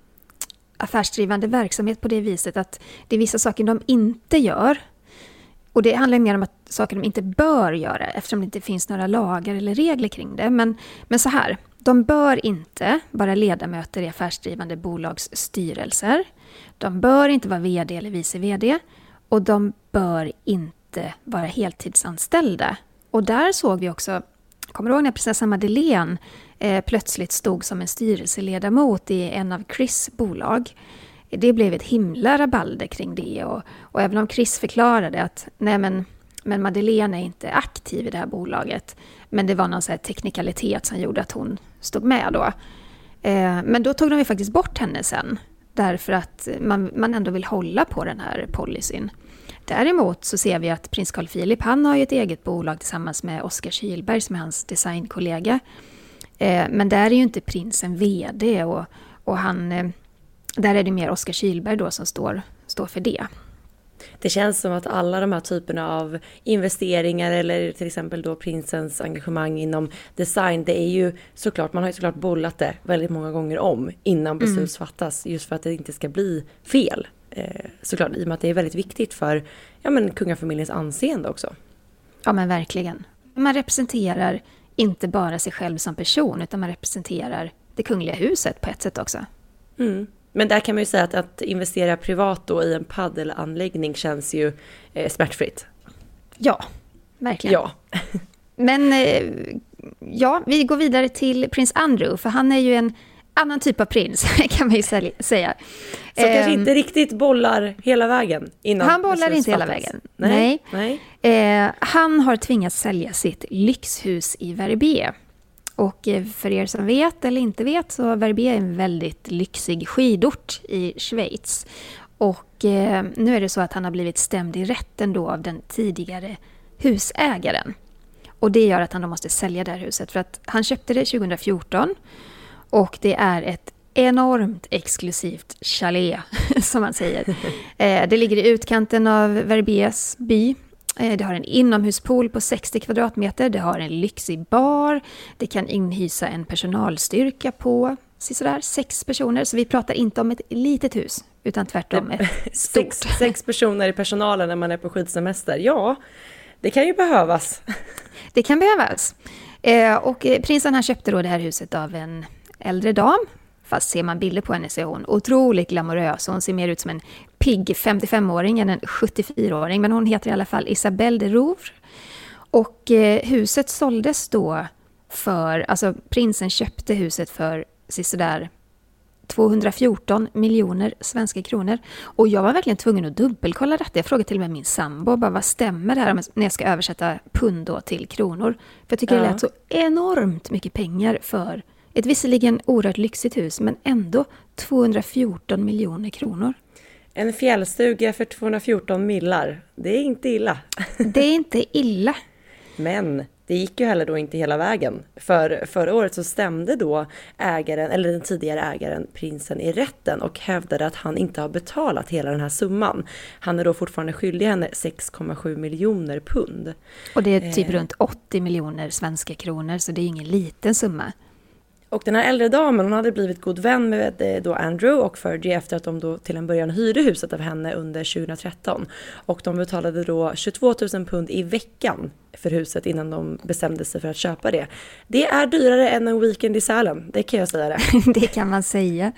affärsdrivande 0.82 1.46
verksamhet 1.46 2.00
på 2.00 2.08
det 2.08 2.20
viset 2.20 2.56
att 2.56 2.80
det 3.08 3.16
är 3.16 3.20
vissa 3.20 3.38
saker 3.38 3.64
de 3.64 3.80
inte 3.86 4.38
gör. 4.38 4.78
Och 5.72 5.82
det 5.82 5.92
handlar 5.92 6.18
mer 6.18 6.34
om 6.34 6.42
att 6.42 6.52
saker 6.68 6.96
de 6.96 7.04
inte 7.04 7.22
bör 7.22 7.72
göra 7.72 8.06
eftersom 8.06 8.40
det 8.40 8.44
inte 8.44 8.60
finns 8.60 8.88
några 8.88 9.06
lagar 9.06 9.54
eller 9.54 9.74
regler 9.74 10.08
kring 10.08 10.36
det. 10.36 10.50
Men, 10.50 10.76
men 11.04 11.18
så 11.18 11.28
här, 11.28 11.56
de 11.78 12.02
bör 12.02 12.46
inte 12.46 13.00
vara 13.10 13.34
ledamöter 13.34 14.02
i 14.02 14.08
affärsdrivande 14.08 14.76
bolags 14.76 15.28
styrelser. 15.32 16.24
De 16.78 17.00
bör 17.00 17.28
inte 17.28 17.48
vara 17.48 17.60
VD 17.60 17.96
eller 17.96 18.10
vice 18.10 18.38
VD. 18.38 18.78
Och 19.28 19.42
de 19.42 19.72
bör 19.92 20.32
inte 20.44 21.14
vara 21.24 21.46
heltidsanställda. 21.46 22.76
Och 23.10 23.24
där 23.24 23.52
såg 23.52 23.80
vi 23.80 23.90
också, 23.90 24.22
kommer 24.72 24.90
du 24.90 24.96
ihåg 24.96 25.04
när 25.04 25.10
prinsessan 25.10 25.48
Madeleine 25.48 26.16
eh, 26.58 26.84
plötsligt 26.84 27.32
stod 27.32 27.64
som 27.64 27.80
en 27.80 27.88
styrelseledamot 27.88 29.10
i 29.10 29.30
en 29.30 29.52
av 29.52 29.64
Chris 29.76 30.10
bolag. 30.16 30.76
Det 31.30 31.52
blev 31.52 31.74
ett 31.74 31.82
himla 31.82 32.38
rabalder 32.38 32.86
kring 32.86 33.14
det 33.14 33.44
och, 33.44 33.62
och 33.80 34.02
även 34.02 34.18
om 34.18 34.28
Chris 34.28 34.58
förklarade 34.58 35.22
att 35.22 35.48
nej 35.58 35.78
men, 35.78 36.04
men 36.44 36.62
Madeleine 36.62 37.16
är 37.16 37.22
inte 37.22 37.50
aktiv 37.52 38.06
i 38.06 38.10
det 38.10 38.18
här 38.18 38.26
bolaget, 38.26 38.96
men 39.28 39.46
det 39.46 39.54
var 39.54 39.68
någon 39.68 39.82
så 39.82 39.92
teknikalitet 40.02 40.86
som 40.86 40.98
gjorde 40.98 41.20
att 41.20 41.32
hon 41.32 41.58
stod 41.80 42.04
med 42.04 42.32
då. 42.32 42.44
Eh, 43.22 43.62
men 43.64 43.82
då 43.82 43.94
tog 43.94 44.10
de 44.10 44.18
ju 44.18 44.24
faktiskt 44.24 44.52
bort 44.52 44.78
henne 44.78 45.02
sen, 45.02 45.38
därför 45.74 46.12
att 46.12 46.48
man, 46.60 46.90
man 46.96 47.14
ändå 47.14 47.30
vill 47.30 47.44
hålla 47.44 47.84
på 47.84 48.04
den 48.04 48.20
här 48.20 48.46
policyn. 48.52 49.10
Däremot 49.72 50.24
så 50.24 50.38
ser 50.38 50.58
vi 50.58 50.70
att 50.70 50.90
prins 50.90 51.10
Carl 51.10 51.28
Philip, 51.28 51.62
han 51.62 51.84
har 51.84 51.96
ju 51.96 52.02
ett 52.02 52.12
eget 52.12 52.44
bolag 52.44 52.80
tillsammans 52.80 53.22
med 53.22 53.42
Oskar 53.42 53.70
Kylberg 53.70 54.20
som 54.20 54.36
är 54.36 54.40
hans 54.40 54.64
designkollega. 54.64 55.58
Eh, 56.38 56.64
men 56.70 56.88
där 56.88 57.06
är 57.06 57.10
ju 57.10 57.22
inte 57.22 57.40
prinsen 57.40 57.96
VD 57.96 58.64
och, 58.64 58.84
och 59.24 59.38
han, 59.38 59.72
eh, 59.72 59.88
där 60.56 60.74
är 60.74 60.82
det 60.82 60.90
mer 60.90 61.10
Oskar 61.10 61.32
Kylberg 61.32 61.76
då 61.76 61.90
som 61.90 62.06
står, 62.06 62.42
står 62.66 62.86
för 62.86 63.00
det. 63.00 63.26
Det 64.18 64.28
känns 64.28 64.60
som 64.60 64.72
att 64.72 64.86
alla 64.86 65.20
de 65.20 65.32
här 65.32 65.40
typerna 65.40 65.90
av 65.90 66.18
investeringar 66.44 67.32
eller 67.32 67.72
till 67.72 67.86
exempel 67.86 68.22
då 68.22 68.36
prinsens 68.36 69.00
engagemang 69.00 69.58
inom 69.58 69.90
design, 70.16 70.64
det 70.64 70.80
är 70.80 70.88
ju 70.88 71.12
såklart, 71.34 71.72
man 71.72 71.82
har 71.82 71.88
ju 71.88 71.94
såklart 71.94 72.14
bollat 72.14 72.58
det 72.58 72.74
väldigt 72.82 73.10
många 73.10 73.32
gånger 73.32 73.58
om 73.58 73.90
innan 74.02 74.38
beslut 74.38 74.58
mm. 74.58 74.68
fattas 74.68 75.26
just 75.26 75.48
för 75.48 75.56
att 75.56 75.62
det 75.62 75.72
inte 75.72 75.92
ska 75.92 76.08
bli 76.08 76.44
fel. 76.62 77.06
Eh, 77.36 77.66
såklart, 77.82 78.16
i 78.16 78.24
och 78.24 78.28
med 78.28 78.34
att 78.34 78.40
det 78.40 78.48
är 78.48 78.54
väldigt 78.54 78.74
viktigt 78.74 79.14
för 79.14 79.44
ja, 79.82 79.90
men 79.90 80.10
kungafamiljens 80.10 80.70
anseende 80.70 81.28
också. 81.28 81.54
Ja 82.24 82.32
men 82.32 82.48
verkligen. 82.48 83.04
Man 83.34 83.54
representerar 83.54 84.42
inte 84.76 85.08
bara 85.08 85.38
sig 85.38 85.52
själv 85.52 85.78
som 85.78 85.94
person, 85.94 86.42
utan 86.42 86.60
man 86.60 86.68
representerar 86.68 87.52
det 87.74 87.82
kungliga 87.82 88.14
huset 88.14 88.60
på 88.60 88.70
ett 88.70 88.82
sätt 88.82 88.98
också. 88.98 89.18
Mm. 89.78 90.06
Men 90.32 90.48
där 90.48 90.60
kan 90.60 90.74
man 90.74 90.82
ju 90.82 90.86
säga 90.86 91.04
att, 91.04 91.14
att 91.14 91.40
investera 91.40 91.96
privat 91.96 92.46
då 92.46 92.62
i 92.62 92.74
en 92.74 92.84
paddelanläggning 92.84 93.94
känns 93.94 94.34
ju 94.34 94.52
eh, 94.94 95.10
smärtfritt. 95.10 95.66
Ja, 96.38 96.64
verkligen. 97.18 97.52
Ja. 97.52 97.70
Men 98.56 98.92
eh, 98.92 99.22
ja, 99.98 100.42
vi 100.46 100.64
går 100.64 100.76
vidare 100.76 101.08
till 101.08 101.48
prins 101.50 101.72
Andrew, 101.74 102.16
för 102.16 102.30
han 102.30 102.52
är 102.52 102.58
ju 102.58 102.74
en 102.74 102.94
annan 103.34 103.60
typ 103.60 103.80
av 103.80 103.84
prins, 103.84 104.24
kan 104.50 104.66
man 104.66 104.76
ju 104.76 104.82
säga. 104.82 105.10
Som 105.20 106.24
eh, 106.24 106.34
kanske 106.34 106.52
inte 106.52 106.74
riktigt 106.74 107.12
bollar 107.12 107.74
hela 107.82 108.06
vägen? 108.06 108.50
Innan 108.62 108.88
han 108.88 109.02
bollar 109.02 109.30
inte 109.30 109.50
hela 109.50 109.66
vägen. 109.66 110.00
Nej. 110.16 110.58
Nej. 110.70 111.00
Eh, 111.22 111.70
han 111.78 112.20
har 112.20 112.36
tvingats 112.36 112.80
sälja 112.80 113.12
sitt 113.12 113.44
lyxhus 113.50 114.36
i 114.38 114.52
Verbier. 114.52 115.14
Och 115.76 116.08
eh, 116.08 116.24
för 116.24 116.50
er 116.50 116.66
som 116.66 116.86
vet 116.86 117.24
eller 117.24 117.40
inte 117.40 117.64
vet 117.64 117.92
så 117.92 118.14
Verbier 118.14 118.52
är 118.52 118.56
en 118.56 118.76
väldigt 118.76 119.30
lyxig 119.30 119.88
skidort 119.88 120.60
i 120.68 120.94
Schweiz. 120.96 121.66
Och 122.18 122.64
eh, 122.64 123.04
nu 123.16 123.36
är 123.36 123.40
det 123.40 123.48
så 123.48 123.60
att 123.60 123.72
han 123.72 123.84
har 123.84 123.90
blivit 123.90 124.18
stämd 124.18 124.56
i 124.56 124.64
rätten 124.64 125.12
då 125.12 125.30
av 125.30 125.42
den 125.42 125.62
tidigare 125.68 126.36
husägaren. 126.78 127.74
Och 128.38 128.50
det 128.50 128.66
gör 128.66 128.80
att 128.80 128.92
han 128.92 129.02
då 129.02 129.08
måste 129.08 129.28
sälja 129.28 129.64
det 129.64 129.70
här 129.70 129.78
huset 129.78 130.12
för 130.12 130.20
att 130.20 130.40
han 130.44 130.64
köpte 130.64 130.94
det 130.94 131.04
2014 131.04 131.94
och 132.72 132.98
det 133.00 133.14
är 133.14 133.42
ett 133.42 133.72
enormt 133.94 134.66
exklusivt 134.70 135.56
chalet, 135.60 136.20
som 136.62 136.80
man 136.80 136.92
säger. 136.92 137.28
Eh, 137.76 138.08
det 138.08 138.16
ligger 138.16 138.36
i 138.36 138.48
utkanten 138.48 139.06
av 139.06 139.34
Verbiers 139.34 140.16
by. 140.16 140.54
Eh, 140.96 141.16
det 141.16 141.24
har 141.24 141.34
en 141.34 141.44
inomhuspool 141.44 142.28
på 142.28 142.40
60 142.40 142.80
kvadratmeter, 142.80 143.48
det 143.48 143.58
har 143.58 143.78
en 143.78 144.00
lyxig 144.00 144.44
bar, 144.44 145.00
det 145.36 145.46
kan 145.46 145.68
inhysa 145.68 146.28
en 146.28 146.44
personalstyrka 146.44 147.52
på 147.52 147.96
sådär 148.18 148.60
sex 148.60 149.04
personer. 149.04 149.44
Så 149.44 149.56
vi 149.56 149.64
pratar 149.64 149.94
inte 149.94 150.20
om 150.20 150.30
ett 150.30 150.40
litet 150.48 150.96
hus, 150.96 151.24
utan 151.44 151.66
tvärtom 151.66 152.10
ett 152.10 152.30
stort. 152.56 152.94
Sex, 152.94 153.18
sex 153.18 153.42
personer 153.42 153.88
i 153.88 153.92
personalen 153.92 154.48
när 154.48 154.56
man 154.56 154.70
är 154.70 154.76
på 154.76 154.88
skidsemester. 154.88 155.56
Ja, 155.56 155.96
det 156.60 156.70
kan 156.70 156.86
ju 156.86 156.92
behövas. 156.92 157.62
Det 158.32 158.42
kan 158.42 158.58
behövas. 158.58 159.14
Eh, 159.62 159.96
och 159.96 160.26
prinsen 160.42 160.74
han 160.74 160.82
köpte 160.82 161.10
då 161.10 161.22
det 161.22 161.28
här 161.28 161.38
huset 161.38 161.74
av 161.74 161.94
en 161.94 162.24
äldre 162.62 162.92
dam. 162.92 163.18
Fast 163.64 163.90
ser 163.90 164.02
man 164.02 164.18
bilder 164.18 164.42
på 164.42 164.52
henne 164.52 164.68
så 164.68 164.80
är 164.80 164.84
hon 164.84 165.04
otroligt 165.08 165.68
glamorös. 165.68 166.26
Hon 166.26 166.40
ser 166.40 166.52
mer 166.52 166.68
ut 166.68 166.80
som 166.80 166.90
en 166.90 167.00
pigg 167.38 167.68
55-åring 167.68 168.60
än 168.60 168.68
en 168.68 168.80
74-åring. 168.80 169.80
Men 169.80 169.92
hon 169.92 170.06
heter 170.06 170.30
i 170.30 170.32
alla 170.32 170.44
fall 170.44 170.68
Isabelle 170.68 171.18
de 171.18 171.28
Rouvre. 171.28 171.72
Och 172.34 172.90
eh, 172.90 173.22
huset 173.22 173.68
såldes 173.68 174.28
då 174.28 174.66
för, 175.08 175.60
alltså 175.60 175.94
prinsen 176.08 176.50
köpte 176.50 176.94
huset 176.94 177.30
för 177.30 177.64
sådär 177.88 178.50
214 179.26 180.28
miljoner 180.32 180.94
svenska 181.00 181.42
kronor. 181.42 181.78
Och 182.02 182.28
jag 182.28 182.42
var 182.42 182.52
verkligen 182.52 182.76
tvungen 182.76 183.04
att 183.04 183.16
dubbelkolla 183.16 183.76
detta. 183.76 183.98
Jag 183.98 184.06
frågade 184.06 184.28
till 184.28 184.36
och 184.36 184.40
med 184.40 184.50
min 184.50 184.64
sambo, 184.64 185.16
bara, 185.16 185.30
vad 185.30 185.44
stämmer 185.44 185.94
det 185.94 186.00
här 186.00 186.14
när 186.34 186.42
jag 186.42 186.52
ska 186.52 186.64
översätta 186.64 187.18
pund 187.32 187.70
till 187.84 188.06
kronor? 188.06 188.52
För 188.86 188.92
jag 188.92 188.98
tycker 188.98 189.16
ja. 189.16 189.22
det 189.22 189.28
lät 189.28 189.40
så 189.40 189.48
enormt 189.68 190.50
mycket 190.50 190.72
pengar 190.72 191.18
för 191.22 191.62
ett 191.94 192.06
visserligen 192.06 192.60
oerhört 192.64 192.98
lyxigt 192.98 193.36
hus, 193.36 193.60
men 193.60 193.76
ändå 193.84 194.24
214 194.54 195.64
miljoner 195.64 196.10
kronor. 196.10 196.54
En 197.14 197.32
fjällstuga 197.32 198.12
för 198.12 198.24
214 198.24 199.06
millar, 199.06 199.64
det 199.74 199.96
är 199.96 200.02
inte 200.02 200.28
illa. 200.28 200.58
Det 200.98 201.20
är 201.20 201.34
inte 201.34 201.78
illa. 201.78 202.16
Men 202.76 203.24
det 203.46 203.54
gick 203.54 203.80
ju 203.80 203.86
heller 203.86 204.06
då 204.06 204.18
inte 204.18 204.38
hela 204.38 204.56
vägen. 204.56 205.02
För 205.16 205.66
förra 205.66 205.94
året 205.94 206.14
så 206.14 206.24
stämde 206.24 206.76
då 206.76 207.06
ägaren, 207.38 207.90
eller 207.90 208.12
den 208.12 208.20
tidigare 208.20 208.60
ägaren, 208.60 209.06
prinsen 209.12 209.60
i 209.60 209.72
rätten 209.72 210.22
och 210.22 210.38
hävdade 210.38 210.86
att 210.86 210.94
han 210.94 211.16
inte 211.16 211.40
har 211.40 211.48
betalat 211.48 212.10
hela 212.10 212.30
den 212.30 212.40
här 212.40 212.48
summan. 212.48 213.06
Han 213.40 213.58
är 213.58 213.64
då 213.64 213.74
fortfarande 213.74 214.12
skyldig 214.12 214.46
henne 214.46 214.68
6,7 214.72 215.56
miljoner 215.56 216.20
pund. 216.20 216.74
Och 217.14 217.22
det 217.22 217.30
är 217.30 217.52
typ 217.52 217.68
eh. 217.68 217.72
runt 217.72 217.92
80 217.98 218.40
miljoner 218.40 218.90
svenska 218.90 219.34
kronor, 219.34 219.78
så 219.78 219.92
det 219.92 220.00
är 220.00 220.06
ingen 220.06 220.28
liten 220.28 220.74
summa. 220.74 221.12
Och 221.92 222.02
den 222.04 222.14
här 222.14 222.28
äldre 222.28 222.48
damen 222.48 222.86
hon 222.86 222.92
hade 222.92 223.12
blivit 223.12 223.40
god 223.40 223.58
vän 223.58 223.88
med 223.88 224.14
eh, 224.18 224.42
då 224.42 224.54
Andrew 224.54 225.06
och 225.06 225.18
Fergie 225.18 225.56
efter 225.56 225.76
att 225.76 225.84
de 225.84 226.00
då 226.00 226.18
till 226.18 226.36
en 226.36 226.46
början 226.46 226.70
hyrde 226.70 227.02
huset 227.02 227.32
av 227.32 227.40
henne 227.40 227.74
under 227.74 228.14
2013. 228.14 228.86
Och 229.26 229.40
de 229.44 229.56
betalade 229.56 230.04
då 230.04 230.34
22 230.34 230.74
000 230.92 231.06
pund 231.06 231.30
i 231.30 231.42
veckan 231.42 232.10
för 232.32 232.50
huset 232.50 232.86
innan 232.86 233.10
de 233.10 233.38
bestämde 233.42 233.84
sig 233.84 234.00
för 234.00 234.08
att 234.08 234.16
köpa 234.16 234.50
det. 234.50 234.66
Det 235.06 235.26
är 235.26 235.46
dyrare 235.46 235.88
än 235.88 236.08
en 236.08 236.20
weekend 236.20 236.56
i 236.56 236.60
Sälen, 236.60 237.10
det 237.12 237.22
kan 237.22 237.40
jag 237.40 237.48
säga 237.48 237.68
det. 237.68 237.80
det 238.20 238.26
kan 238.26 238.50
man 238.50 238.62
säga. 238.62 239.12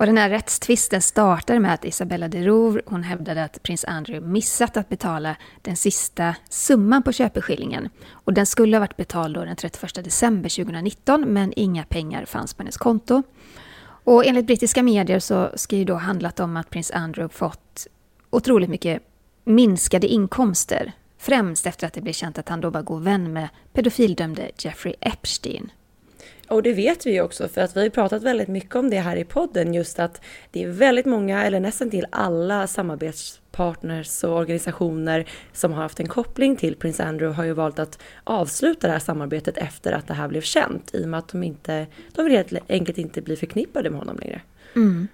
Och 0.00 0.06
den 0.06 0.16
här 0.16 0.30
rättstvisten 0.30 1.02
startade 1.02 1.60
med 1.60 1.74
att 1.74 1.84
Isabella 1.84 2.28
de 2.28 2.42
Rouvre 2.44 2.82
hon 2.86 3.02
hävdade 3.02 3.44
att 3.44 3.62
prins 3.62 3.84
Andrew 3.84 4.32
missat 4.32 4.76
att 4.76 4.88
betala 4.88 5.36
den 5.62 5.76
sista 5.76 6.34
summan 6.50 7.02
på 7.02 7.12
köpeskillingen. 7.12 7.88
Och 8.10 8.34
den 8.34 8.46
skulle 8.46 8.76
ha 8.76 8.80
varit 8.80 8.96
betald 8.96 9.34
då 9.34 9.44
den 9.44 9.56
31 9.56 9.94
december 9.94 10.64
2019 10.64 11.20
men 11.20 11.52
inga 11.56 11.84
pengar 11.84 12.24
fanns 12.24 12.54
på 12.54 12.62
hennes 12.62 12.76
konto. 12.76 13.22
Och 13.82 14.26
enligt 14.26 14.46
brittiska 14.46 14.82
medier 14.82 15.18
så 15.18 15.50
ska 15.54 15.76
ju 15.76 15.84
då 15.84 15.94
handlat 15.94 16.40
om 16.40 16.56
att 16.56 16.70
prins 16.70 16.90
Andrew 16.90 17.34
fått 17.34 17.86
otroligt 18.30 18.70
mycket 18.70 19.02
minskade 19.44 20.06
inkomster. 20.06 20.92
Främst 21.18 21.66
efter 21.66 21.86
att 21.86 21.92
det 21.92 22.00
blev 22.00 22.12
känt 22.12 22.38
att 22.38 22.48
han 22.48 22.60
då 22.60 22.70
var 22.70 22.82
god 22.82 23.02
vän 23.02 23.32
med 23.32 23.48
pedofildömde 23.72 24.50
Jeffrey 24.58 24.94
Epstein. 25.00 25.70
Och 26.50 26.62
det 26.62 26.72
vet 26.72 27.06
vi 27.06 27.12
ju 27.12 27.20
också 27.20 27.48
för 27.48 27.60
att 27.60 27.76
vi 27.76 27.82
har 27.82 27.88
pratat 27.88 28.22
väldigt 28.22 28.48
mycket 28.48 28.76
om 28.76 28.90
det 28.90 28.98
här 28.98 29.16
i 29.16 29.24
podden 29.24 29.74
just 29.74 29.98
att 29.98 30.20
det 30.50 30.62
är 30.62 30.68
väldigt 30.68 31.06
många 31.06 31.44
eller 31.44 31.60
nästan 31.60 31.90
till 31.90 32.06
alla 32.10 32.66
samarbetspartners 32.66 34.24
och 34.24 34.36
organisationer 34.36 35.26
som 35.52 35.72
har 35.72 35.82
haft 35.82 36.00
en 36.00 36.08
koppling 36.08 36.56
till 36.56 36.76
Prince 36.76 37.04
Andrew 37.04 37.36
har 37.36 37.44
ju 37.44 37.52
valt 37.52 37.78
att 37.78 37.98
avsluta 38.24 38.86
det 38.86 38.92
här 38.92 39.00
samarbetet 39.00 39.56
efter 39.56 39.92
att 39.92 40.06
det 40.06 40.14
här 40.14 40.28
blev 40.28 40.40
känt 40.40 40.94
i 40.94 41.04
och 41.04 41.08
med 41.08 41.18
att 41.18 41.28
de 41.28 41.42
inte, 41.42 41.86
de 42.14 42.24
vill 42.24 42.36
helt 42.36 42.52
enkelt 42.68 42.98
inte 42.98 43.22
bli 43.22 43.36
förknippade 43.36 43.90
med 43.90 43.98
honom 43.98 44.18
längre. 44.18 44.40
Mm. 44.76 45.08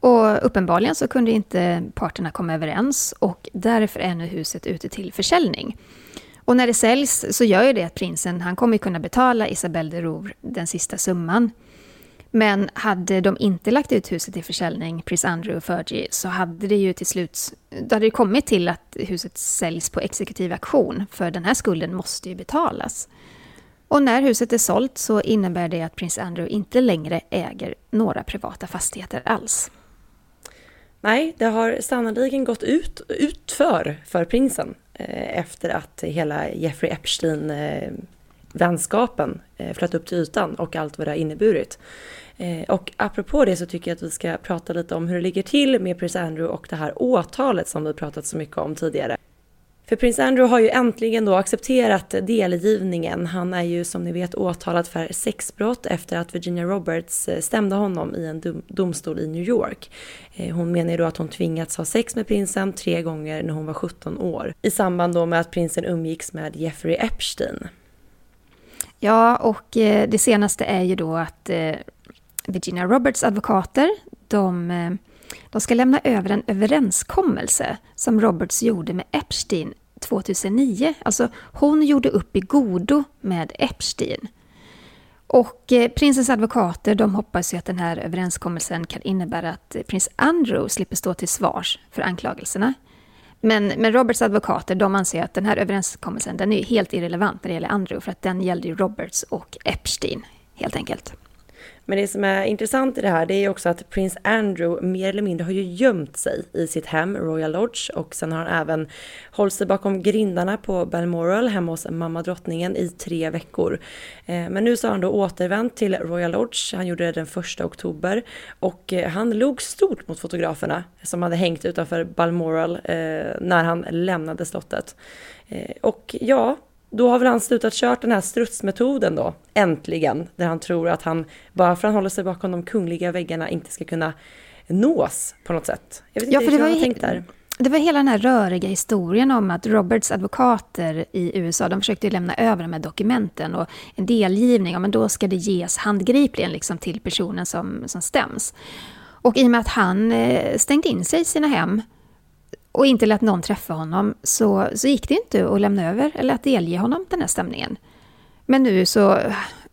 Och 0.00 0.46
uppenbarligen 0.46 0.94
så 0.94 1.08
kunde 1.08 1.30
inte 1.30 1.82
parterna 1.94 2.30
komma 2.30 2.54
överens 2.54 3.14
och 3.18 3.48
därför 3.52 4.00
är 4.00 4.14
nu 4.14 4.26
huset 4.26 4.66
ute 4.66 4.88
till 4.88 5.12
försäljning. 5.12 5.76
Och 6.46 6.56
när 6.56 6.66
det 6.66 6.74
säljs 6.74 7.24
så 7.30 7.44
gör 7.44 7.64
ju 7.64 7.72
det 7.72 7.82
att 7.82 7.94
prinsen, 7.94 8.40
han 8.40 8.56
kommer 8.56 8.78
kunna 8.78 9.00
betala 9.00 9.48
Isabelle 9.48 9.90
de 9.90 10.02
Rouvre 10.02 10.32
den 10.40 10.66
sista 10.66 10.98
summan. 10.98 11.50
Men 12.30 12.70
hade 12.74 13.20
de 13.20 13.36
inte 13.40 13.70
lagt 13.70 13.92
ut 13.92 14.12
huset 14.12 14.34
till 14.34 14.44
försäljning, 14.44 15.02
prins 15.02 15.24
Andrew 15.24 15.56
och 15.56 15.64
Fergie, 15.64 16.08
så 16.10 16.28
hade 16.28 16.66
det 16.66 16.76
ju 16.76 16.92
till 16.92 17.06
slut 17.06 17.52
då 17.70 17.94
hade 17.94 18.06
det 18.06 18.10
kommit 18.10 18.46
till 18.46 18.68
att 18.68 18.96
huset 19.00 19.38
säljs 19.38 19.90
på 19.90 20.00
exekutiv 20.00 20.52
auktion, 20.52 21.04
för 21.10 21.30
den 21.30 21.44
här 21.44 21.54
skulden 21.54 21.94
måste 21.94 22.28
ju 22.28 22.34
betalas. 22.34 23.08
Och 23.88 24.02
när 24.02 24.22
huset 24.22 24.52
är 24.52 24.58
sålt 24.58 24.98
så 24.98 25.20
innebär 25.20 25.68
det 25.68 25.82
att 25.82 25.96
prins 25.96 26.18
Andrew 26.18 26.54
inte 26.54 26.80
längre 26.80 27.20
äger 27.30 27.74
några 27.90 28.22
privata 28.22 28.66
fastigheter 28.66 29.22
alls. 29.24 29.70
Nej, 31.00 31.34
det 31.38 31.44
har 31.44 31.78
sannoliken 31.80 32.44
gått 32.44 32.62
ut, 32.62 33.00
utför 33.08 34.02
för 34.06 34.24
prinsen. 34.24 34.74
Eh, 34.98 35.38
efter 35.38 35.70
att 35.70 36.02
hela 36.02 36.50
Jeffrey 36.50 36.92
Epstein-vänskapen 36.92 39.40
eh, 39.56 39.74
flöt 39.74 39.94
upp 39.94 40.06
till 40.06 40.18
ytan 40.18 40.54
och 40.54 40.76
allt 40.76 40.98
vad 40.98 41.06
det 41.06 41.10
har 41.10 41.16
inneburit. 41.16 41.78
Eh, 42.36 42.62
och 42.68 42.92
apropå 42.96 43.44
det 43.44 43.56
så 43.56 43.66
tycker 43.66 43.90
jag 43.90 43.96
att 43.96 44.02
vi 44.02 44.10
ska 44.10 44.36
prata 44.42 44.72
lite 44.72 44.94
om 44.94 45.08
hur 45.08 45.14
det 45.14 45.22
ligger 45.22 45.42
till 45.42 45.80
med 45.80 45.98
prins 45.98 46.16
Andrew 46.16 46.54
och 46.54 46.66
det 46.70 46.76
här 46.76 47.02
åtalet 47.02 47.68
som 47.68 47.84
vi 47.84 47.92
pratat 47.92 48.26
så 48.26 48.36
mycket 48.36 48.56
om 48.56 48.74
tidigare. 48.74 49.15
För 49.88 49.96
prins 49.96 50.18
Andrew 50.18 50.50
har 50.50 50.60
ju 50.60 50.68
äntligen 50.68 51.24
då 51.24 51.34
accepterat 51.34 52.10
delgivningen. 52.22 53.26
Han 53.26 53.54
är 53.54 53.62
ju 53.62 53.84
som 53.84 54.04
ni 54.04 54.12
vet 54.12 54.34
åtalad 54.34 54.86
för 54.86 55.08
sexbrott 55.10 55.86
efter 55.86 56.18
att 56.18 56.34
Virginia 56.34 56.64
Roberts 56.64 57.28
eh, 57.28 57.40
stämde 57.40 57.76
honom 57.76 58.14
i 58.14 58.26
en 58.26 58.62
domstol 58.68 59.18
i 59.18 59.26
New 59.26 59.42
York. 59.42 59.90
Eh, 60.34 60.54
hon 60.54 60.72
menar 60.72 60.90
ju 60.90 60.96
då 60.96 61.04
att 61.04 61.16
hon 61.16 61.28
tvingats 61.28 61.76
ha 61.76 61.84
sex 61.84 62.16
med 62.16 62.26
prinsen 62.26 62.72
tre 62.72 63.02
gånger 63.02 63.42
när 63.42 63.52
hon 63.52 63.66
var 63.66 63.74
17 63.74 64.18
år. 64.18 64.54
I 64.62 64.70
samband 64.70 65.14
då 65.14 65.26
med 65.26 65.40
att 65.40 65.50
prinsen 65.50 65.84
umgicks 65.84 66.32
med 66.32 66.56
Jeffrey 66.56 66.94
Epstein. 66.94 67.68
Ja, 69.00 69.36
och 69.36 69.76
eh, 69.76 70.08
det 70.08 70.18
senaste 70.18 70.64
är 70.64 70.82
ju 70.82 70.94
då 70.94 71.16
att 71.16 71.50
Virginia 72.46 72.84
Roberts 72.84 73.24
advokater, 73.24 73.90
de 74.28 74.70
de 75.50 75.60
ska 75.60 75.74
lämna 75.74 76.00
över 76.04 76.30
en 76.30 76.42
överenskommelse 76.46 77.76
som 77.94 78.20
Roberts 78.20 78.62
gjorde 78.62 78.92
med 78.92 79.04
Epstein 79.10 79.74
2009. 80.00 80.94
Alltså, 81.02 81.28
hon 81.52 81.82
gjorde 81.82 82.08
upp 82.08 82.36
i 82.36 82.40
godo 82.40 83.04
med 83.20 83.52
Epstein. 83.54 84.28
Och 85.26 85.72
eh, 85.72 85.88
prinsens 85.88 86.30
advokater 86.30 86.94
de 86.94 87.14
hoppas 87.14 87.54
ju 87.54 87.58
att 87.58 87.64
den 87.64 87.78
här 87.78 87.96
överenskommelsen 87.96 88.86
kan 88.86 89.02
innebära 89.02 89.50
att 89.50 89.76
eh, 89.76 89.82
prins 89.82 90.08
Andrew 90.16 90.68
slipper 90.68 90.96
stå 90.96 91.14
till 91.14 91.28
svars 91.28 91.78
för 91.90 92.02
anklagelserna. 92.02 92.74
Men, 93.40 93.72
men 93.76 93.92
Roberts 93.92 94.22
advokater 94.22 94.74
de 94.74 94.94
anser 94.94 95.22
att 95.22 95.34
den 95.34 95.46
här 95.46 95.56
överenskommelsen 95.56 96.36
den 96.36 96.52
är 96.52 96.64
helt 96.64 96.92
irrelevant 96.92 97.44
när 97.44 97.48
det 97.48 97.54
gäller 97.54 97.68
Andrew 97.68 98.04
för 98.04 98.12
att 98.12 98.22
den 98.22 98.40
gällde 98.40 98.68
ju 98.68 98.74
Roberts 98.74 99.22
och 99.22 99.56
Epstein 99.64 100.26
helt 100.54 100.76
enkelt. 100.76 101.14
Men 101.88 101.98
det 101.98 102.08
som 102.08 102.24
är 102.24 102.44
intressant 102.44 102.98
i 102.98 103.00
det 103.00 103.08
här 103.08 103.26
det 103.26 103.34
är 103.34 103.48
också 103.48 103.68
att 103.68 103.90
prins 103.90 104.16
Andrew 104.22 104.86
mer 104.86 105.08
eller 105.08 105.22
mindre 105.22 105.44
har 105.44 105.52
ju 105.52 105.62
gömt 105.62 106.16
sig 106.16 106.44
i 106.52 106.66
sitt 106.66 106.86
hem, 106.86 107.16
Royal 107.16 107.52
Lodge, 107.52 107.90
och 107.94 108.14
sen 108.14 108.32
har 108.32 108.38
han 108.38 108.60
även 108.60 108.88
hållit 109.30 109.52
sig 109.52 109.66
bakom 109.66 110.02
grindarna 110.02 110.56
på 110.56 110.86
Balmoral 110.86 111.48
hemma 111.48 111.72
hos 111.72 111.86
mamma 111.90 112.22
drottningen 112.22 112.76
i 112.76 112.88
tre 112.88 113.30
veckor. 113.30 113.80
Eh, 114.26 114.48
men 114.48 114.64
nu 114.64 114.76
så 114.76 114.86
har 114.86 114.92
han 114.92 115.00
då 115.00 115.10
återvänt 115.10 115.76
till 115.76 115.94
Royal 115.94 116.30
Lodge, 116.30 116.74
han 116.74 116.86
gjorde 116.86 117.04
det 117.04 117.12
den 117.12 117.26
första 117.26 117.64
oktober 117.64 118.22
och 118.60 118.92
eh, 118.92 119.10
han 119.10 119.30
log 119.30 119.62
stort 119.62 120.08
mot 120.08 120.18
fotograferna 120.18 120.84
som 121.02 121.22
hade 121.22 121.36
hängt 121.36 121.64
utanför 121.64 122.04
Balmoral 122.04 122.74
eh, 122.84 123.00
när 123.40 123.64
han 123.64 123.86
lämnade 123.90 124.44
slottet. 124.44 124.96
Och 125.80 126.16
ja, 126.20 126.56
då 126.90 127.10
har 127.10 127.18
väl 127.18 127.28
han 127.28 127.40
slutat 127.40 127.72
kört 127.72 128.00
den 128.00 128.12
här 128.12 128.20
strutsmetoden 128.20 129.14
då, 129.14 129.34
äntligen, 129.54 130.28
där 130.36 130.46
han 130.46 130.60
tror 130.60 130.88
att 130.88 131.02
han, 131.02 131.24
bara 131.52 131.76
för 131.76 131.88
att 131.88 131.92
han 131.92 131.94
håller 131.94 132.08
sig 132.08 132.24
bakom 132.24 132.50
de 132.50 132.62
kungliga 132.62 133.12
väggarna, 133.12 133.48
inte 133.48 133.72
ska 133.72 133.84
kunna 133.84 134.12
nås 134.66 135.34
på 135.44 135.52
något 135.52 135.66
sätt. 135.66 136.02
Jag 136.12 136.20
vet 136.20 136.28
inte 136.28 136.44
ja, 136.44 136.50
för 136.50 136.58
det 136.58 136.62
var, 136.62 136.80
tänkt 136.80 137.00
där. 137.00 137.24
Det 137.58 137.70
var 137.70 137.78
hela 137.78 137.98
den 137.98 138.08
här 138.08 138.18
röriga 138.18 138.68
historien 138.68 139.30
om 139.30 139.50
att 139.50 139.66
Roberts 139.66 140.12
advokater 140.12 141.04
i 141.12 141.38
USA, 141.38 141.68
de 141.68 141.80
försökte 141.80 142.10
lämna 142.10 142.34
över 142.34 142.62
de 142.62 142.72
här 142.72 142.80
dokumenten 142.80 143.54
och 143.54 143.66
en 143.94 144.06
delgivning, 144.06 144.72
ja 144.72 144.78
men 144.78 144.90
då 144.90 145.08
ska 145.08 145.28
det 145.28 145.36
ges 145.36 145.76
handgripligen 145.76 146.50
liksom 146.50 146.78
till 146.78 147.00
personen 147.00 147.46
som, 147.46 147.82
som 147.86 148.02
stäms. 148.02 148.54
Och 148.98 149.36
i 149.36 149.46
och 149.46 149.50
med 149.50 149.60
att 149.60 149.68
han 149.68 150.12
eh, 150.12 150.58
stängde 150.58 150.88
in 150.88 151.04
sig 151.04 151.20
i 151.20 151.24
sina 151.24 151.46
hem 151.46 151.82
och 152.76 152.86
inte 152.86 153.06
lät 153.06 153.20
någon 153.20 153.42
träffa 153.42 153.74
honom 153.74 154.14
så, 154.22 154.68
så 154.74 154.88
gick 154.88 155.08
det 155.08 155.14
inte 155.14 155.48
att 155.48 155.60
lämna 155.60 155.90
över 155.90 156.12
eller 156.14 156.34
att 156.34 156.42
delge 156.42 156.78
honom 156.78 157.06
den 157.08 157.20
här 157.20 157.26
stämningen. 157.26 157.76
Men 158.46 158.62
nu 158.62 158.86
så 158.86 159.18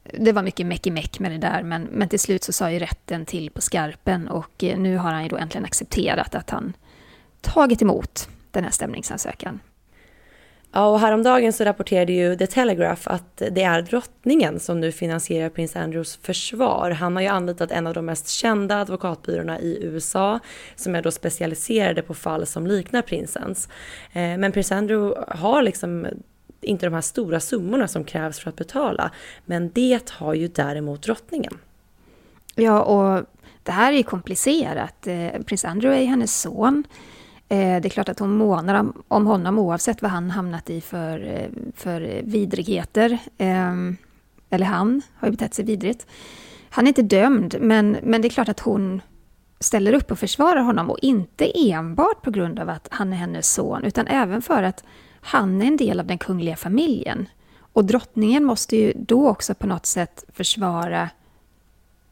det 0.04 0.32
var 0.32 0.44
mycket 0.44 0.66
meck 0.66 0.88
i 0.88 0.92
meck 0.92 1.20
med 1.20 1.32
det 1.32 1.38
där, 1.38 1.64
men, 1.64 1.84
men 1.84 2.10
till 2.10 2.20
slut 2.20 2.44
så 2.44 2.54
sa 2.54 2.72
ju 2.72 2.80
rätten 2.80 3.26
till 3.26 3.50
på 3.50 3.62
skarpen 3.62 4.28
och 4.28 4.64
eh, 4.64 4.78
nu 4.78 4.98
har 4.98 5.12
han 5.12 5.24
ju 5.24 5.30
då 5.30 5.38
äntligen 5.38 5.66
accepterat 5.66 6.36
att 6.36 6.50
han 6.50 6.74
tagit 7.42 7.82
emot 7.82 8.30
den 8.52 8.64
här 8.64 8.72
stämningsansökan. 8.72 9.60
Ja, 10.76 10.86
och 10.86 11.00
häromdagen 11.00 11.54
så 11.54 11.64
rapporterade 11.64 12.14
ju 12.14 12.36
The 12.36 12.48
Telegraph 12.48 13.02
att 13.06 13.38
det 13.52 13.64
är 13.64 13.82
drottningen 13.82 14.60
som 14.60 14.80
nu 14.80 14.92
finansierar 14.92 15.50
prins 15.50 15.76
Andrews 15.76 16.20
försvar. 16.22 16.92
Han 16.92 17.16
har 17.16 17.24
ju 17.24 17.28
anlitat 17.28 17.72
en 17.72 17.88
av 17.88 17.94
de 17.94 18.06
mest 18.06 18.30
kända 18.30 18.82
advokatbyråerna 18.82 19.60
i 19.60 19.80
USA 19.84 20.40
som 20.76 20.96
är 20.96 21.02
då 21.02 21.12
specialiserade 21.12 22.02
på 22.02 22.14
fall 22.14 22.46
som 22.46 22.68
liknar 22.68 23.02
prinsens. 23.02 23.70
Eh, 24.14 24.38
men 24.38 24.52
prins 24.52 24.72
Andrew 24.72 25.26
har 25.28 25.62
liksom 25.62 26.08
inte 26.62 26.86
de 26.86 26.94
här 26.94 27.02
stora 27.02 27.40
summorna 27.40 27.88
som 27.88 28.04
krävs 28.04 28.40
för 28.40 28.50
att 28.50 28.56
betala. 28.56 29.12
Men 29.46 29.72
det 29.74 30.10
har 30.10 30.34
ju 30.34 30.48
däremot 30.48 31.04
drottningen. 31.04 31.58
Ja, 32.56 32.82
och 32.82 33.26
det 33.64 33.72
här 33.72 33.94
är 33.94 33.98
ju 33.98 34.04
komplicerat. 34.04 35.08
Eh, 35.08 35.42
prins 35.46 35.66
Andrew 35.66 36.04
är 36.04 36.08
hennes 36.08 36.42
son. 36.42 36.84
Eh, 37.50 37.82
det 37.82 37.88
är 37.88 37.90
klart 37.90 38.10
att 38.10 38.20
hon 38.20 38.38
månar 38.38 38.88
om 39.08 39.26
honom 39.26 39.60
oavsett 39.60 40.02
vad 40.02 40.12
han 40.12 40.32
hamnat 40.32 40.70
i 40.70 40.82
för, 40.82 41.26
eh, 41.26 41.50
för 41.76 42.22
vidrigheter. 42.24 43.18
Ehm, 43.38 43.98
eller 44.50 44.66
han 44.66 45.02
har 45.16 45.28
ju 45.28 45.32
betett 45.32 45.54
sig 45.54 45.66
vidrigt. 45.66 46.08
Han 46.70 46.86
är 46.86 46.88
inte 46.88 47.02
dömd, 47.02 47.56
men, 47.60 47.98
men 48.04 48.22
det 48.22 48.28
är 48.28 48.30
klart 48.30 48.50
att 48.50 48.60
hon 48.60 49.02
ställer 49.60 49.94
upp 49.94 50.12
och 50.12 50.20
försvarar 50.20 50.62
honom. 50.62 50.90
Och 50.90 51.00
inte 51.02 51.52
enbart 51.70 52.22
på 52.22 52.32
grund 52.32 52.60
av 52.60 52.70
att 52.70 52.88
han 52.92 53.14
är 53.14 53.18
hennes 53.18 53.54
son, 53.54 53.84
utan 53.84 54.08
även 54.08 54.42
för 54.42 54.64
att 54.64 54.84
han 55.22 55.62
är 55.62 55.66
en 55.66 55.78
del 55.78 56.00
av 56.00 56.06
den 56.06 56.18
kungliga 56.18 56.56
familjen. 56.56 57.30
Och 57.58 57.86
drottningen 57.86 58.44
måste 58.44 58.76
ju 58.76 58.94
då 58.96 59.30
också 59.30 59.56
på 59.56 59.68
något 59.68 59.86
sätt 59.86 60.24
försvara 60.34 61.10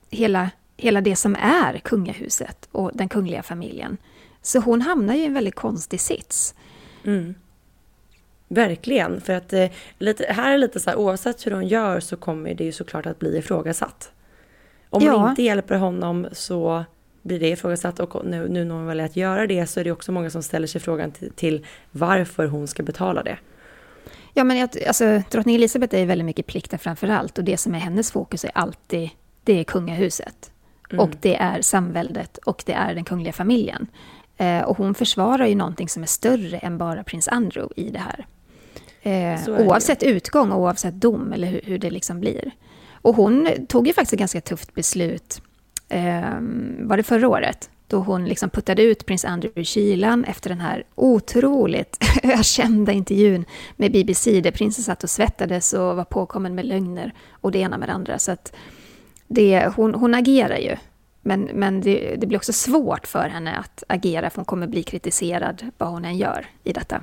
hela, 0.10 0.50
hela 0.78 1.02
det 1.02 1.16
som 1.16 1.36
är 1.36 1.78
kungahuset 1.78 2.70
och 2.72 2.92
den 2.94 3.10
kungliga 3.10 3.44
familjen. 3.44 3.98
Så 4.42 4.60
hon 4.60 4.82
hamnar 4.82 5.14
ju 5.14 5.22
i 5.22 5.26
en 5.26 5.34
väldigt 5.34 5.56
konstig 5.56 6.02
sits. 6.02 6.56
Mm. 7.04 7.36
Verkligen, 8.48 9.22
för 9.22 9.34
att 9.34 9.54
eh, 9.54 9.70
lite, 9.98 10.26
här 10.30 10.52
är 10.52 10.58
lite 10.58 10.80
så 10.80 10.90
här, 10.90 10.98
oavsett 10.98 11.48
hur 11.48 11.52
hon 11.52 11.68
gör 11.68 12.00
så 12.00 12.18
kommer 12.18 12.54
det 12.54 12.64
ju 12.64 12.72
såklart 12.72 13.06
att 13.06 13.20
bli 13.20 13.38
ifrågasatt. 13.38 14.12
Om 14.90 15.04
ja. 15.04 15.18
hon 15.18 15.30
inte 15.30 15.44
hjälper 15.44 15.76
honom 15.76 16.28
så 16.32 16.86
blir 17.22 17.40
det 17.40 17.50
ifrågasatt 17.50 18.00
och 18.00 18.26
nu, 18.26 18.48
nu 18.50 18.66
när 18.66 18.76
hon 18.76 18.86
väljer 18.86 19.06
att 19.06 19.16
göra 19.16 19.48
det 19.48 19.68
så 19.68 19.80
är 19.80 19.84
det 19.84 19.92
också 19.92 20.12
många 20.12 20.30
som 20.30 20.44
ställer 20.44 20.68
sig 20.68 20.82
frågan 20.82 21.12
till, 21.12 21.32
till 21.32 21.66
varför 21.92 22.46
hon 22.46 22.68
ska 22.68 22.84
betala 22.84 23.24
det. 23.24 23.38
Ja, 24.34 24.44
men 24.44 24.70
alltså, 24.88 25.22
drottning 25.32 25.56
Elizabeth 25.56 25.96
är 25.96 26.06
väldigt 26.06 26.26
mycket 26.26 26.46
plikten 26.46 26.80
framför 26.80 27.08
allt 27.08 27.38
och 27.38 27.44
det 27.44 27.58
som 27.58 27.76
är 27.76 27.80
hennes 27.80 28.12
fokus 28.12 28.46
är 28.46 28.52
alltid 28.54 29.10
det 29.44 29.60
är 29.60 29.64
kungahuset. 29.64 30.52
Mm. 30.90 31.00
Och 31.00 31.10
det 31.22 31.36
är 31.36 31.62
samväldet 31.62 32.38
och 32.38 32.64
det 32.66 32.74
är 32.74 32.96
den 32.96 33.06
kungliga 33.06 33.34
familjen. 33.34 33.88
Eh, 34.42 34.62
och 34.62 34.78
hon 34.78 34.94
försvarar 34.94 35.46
ju 35.46 35.56
någonting 35.56 35.90
som 35.90 36.04
är 36.04 36.08
större 36.08 36.58
än 36.58 36.78
bara 36.78 37.04
prins 37.04 37.28
Andrew 37.28 37.74
i 37.76 37.90
det 37.90 38.00
här. 38.00 38.26
Eh, 39.02 39.50
oavsett 39.50 40.00
det. 40.00 40.06
utgång 40.06 40.52
och 40.52 40.60
oavsett 40.62 40.94
dom 40.94 41.34
eller 41.34 41.48
hur, 41.48 41.62
hur, 41.64 41.78
det 41.78 41.90
liksom 41.90 42.20
blir. 42.20 42.52
Och 42.94 43.16
hon 43.16 43.50
tog 43.68 43.88
ju 43.88 43.94
faktiskt 43.94 44.14
ett 44.14 44.20
ganska 44.20 44.42
tufft 44.42 44.74
beslut, 44.74 45.42
eh, 45.90 46.22
var 46.80 46.98
det 46.98 47.04
förra 47.04 47.28
året? 47.28 47.70
Då 47.88 48.00
hon 48.00 48.26
liksom 48.26 48.50
puttade 48.50 48.84
ut 48.84 49.06
prins 49.06 49.26
Andrew 49.26 49.62
ur 49.62 49.66
kylan 49.66 50.24
efter 50.24 50.50
den 50.50 50.62
här 50.62 50.84
otroligt 50.96 51.98
ökända 52.24 52.92
intervjun 52.92 53.46
med 53.76 53.92
BBC 53.92 54.42
där 54.42 54.52
prinsen 54.52 54.84
satt 54.84 55.04
och 55.04 55.10
svettades 55.10 55.74
och 55.74 55.96
var 55.96 56.06
påkommen 56.06 56.56
med 56.56 56.66
lögner 56.66 57.14
och 57.32 57.52
det 57.52 57.60
ena 57.60 57.78
med 57.78 57.90
det 57.90 57.94
andra. 57.94 58.20
Så 58.20 58.32
att 58.32 58.56
det, 59.28 59.74
hon, 59.76 59.96
hon 59.96 60.14
agerar 60.14 60.58
ju 60.58 60.76
men, 61.22 61.42
men 61.42 61.82
det, 61.82 62.16
det, 62.16 62.28
blir 62.28 62.38
också 62.38 62.54
svårt 62.54 63.08
för 63.08 63.30
henne 63.30 63.56
att 63.56 63.84
agera 63.88 64.30
för 64.30 64.36
hon 64.36 64.46
kommer 64.46 64.68
bli 64.68 64.84
kritiserad 64.84 65.66
vad 65.78 65.90
hon 65.90 66.06
än 66.06 66.18
gör 66.18 66.46
i 66.64 66.74
detta. 66.74 67.02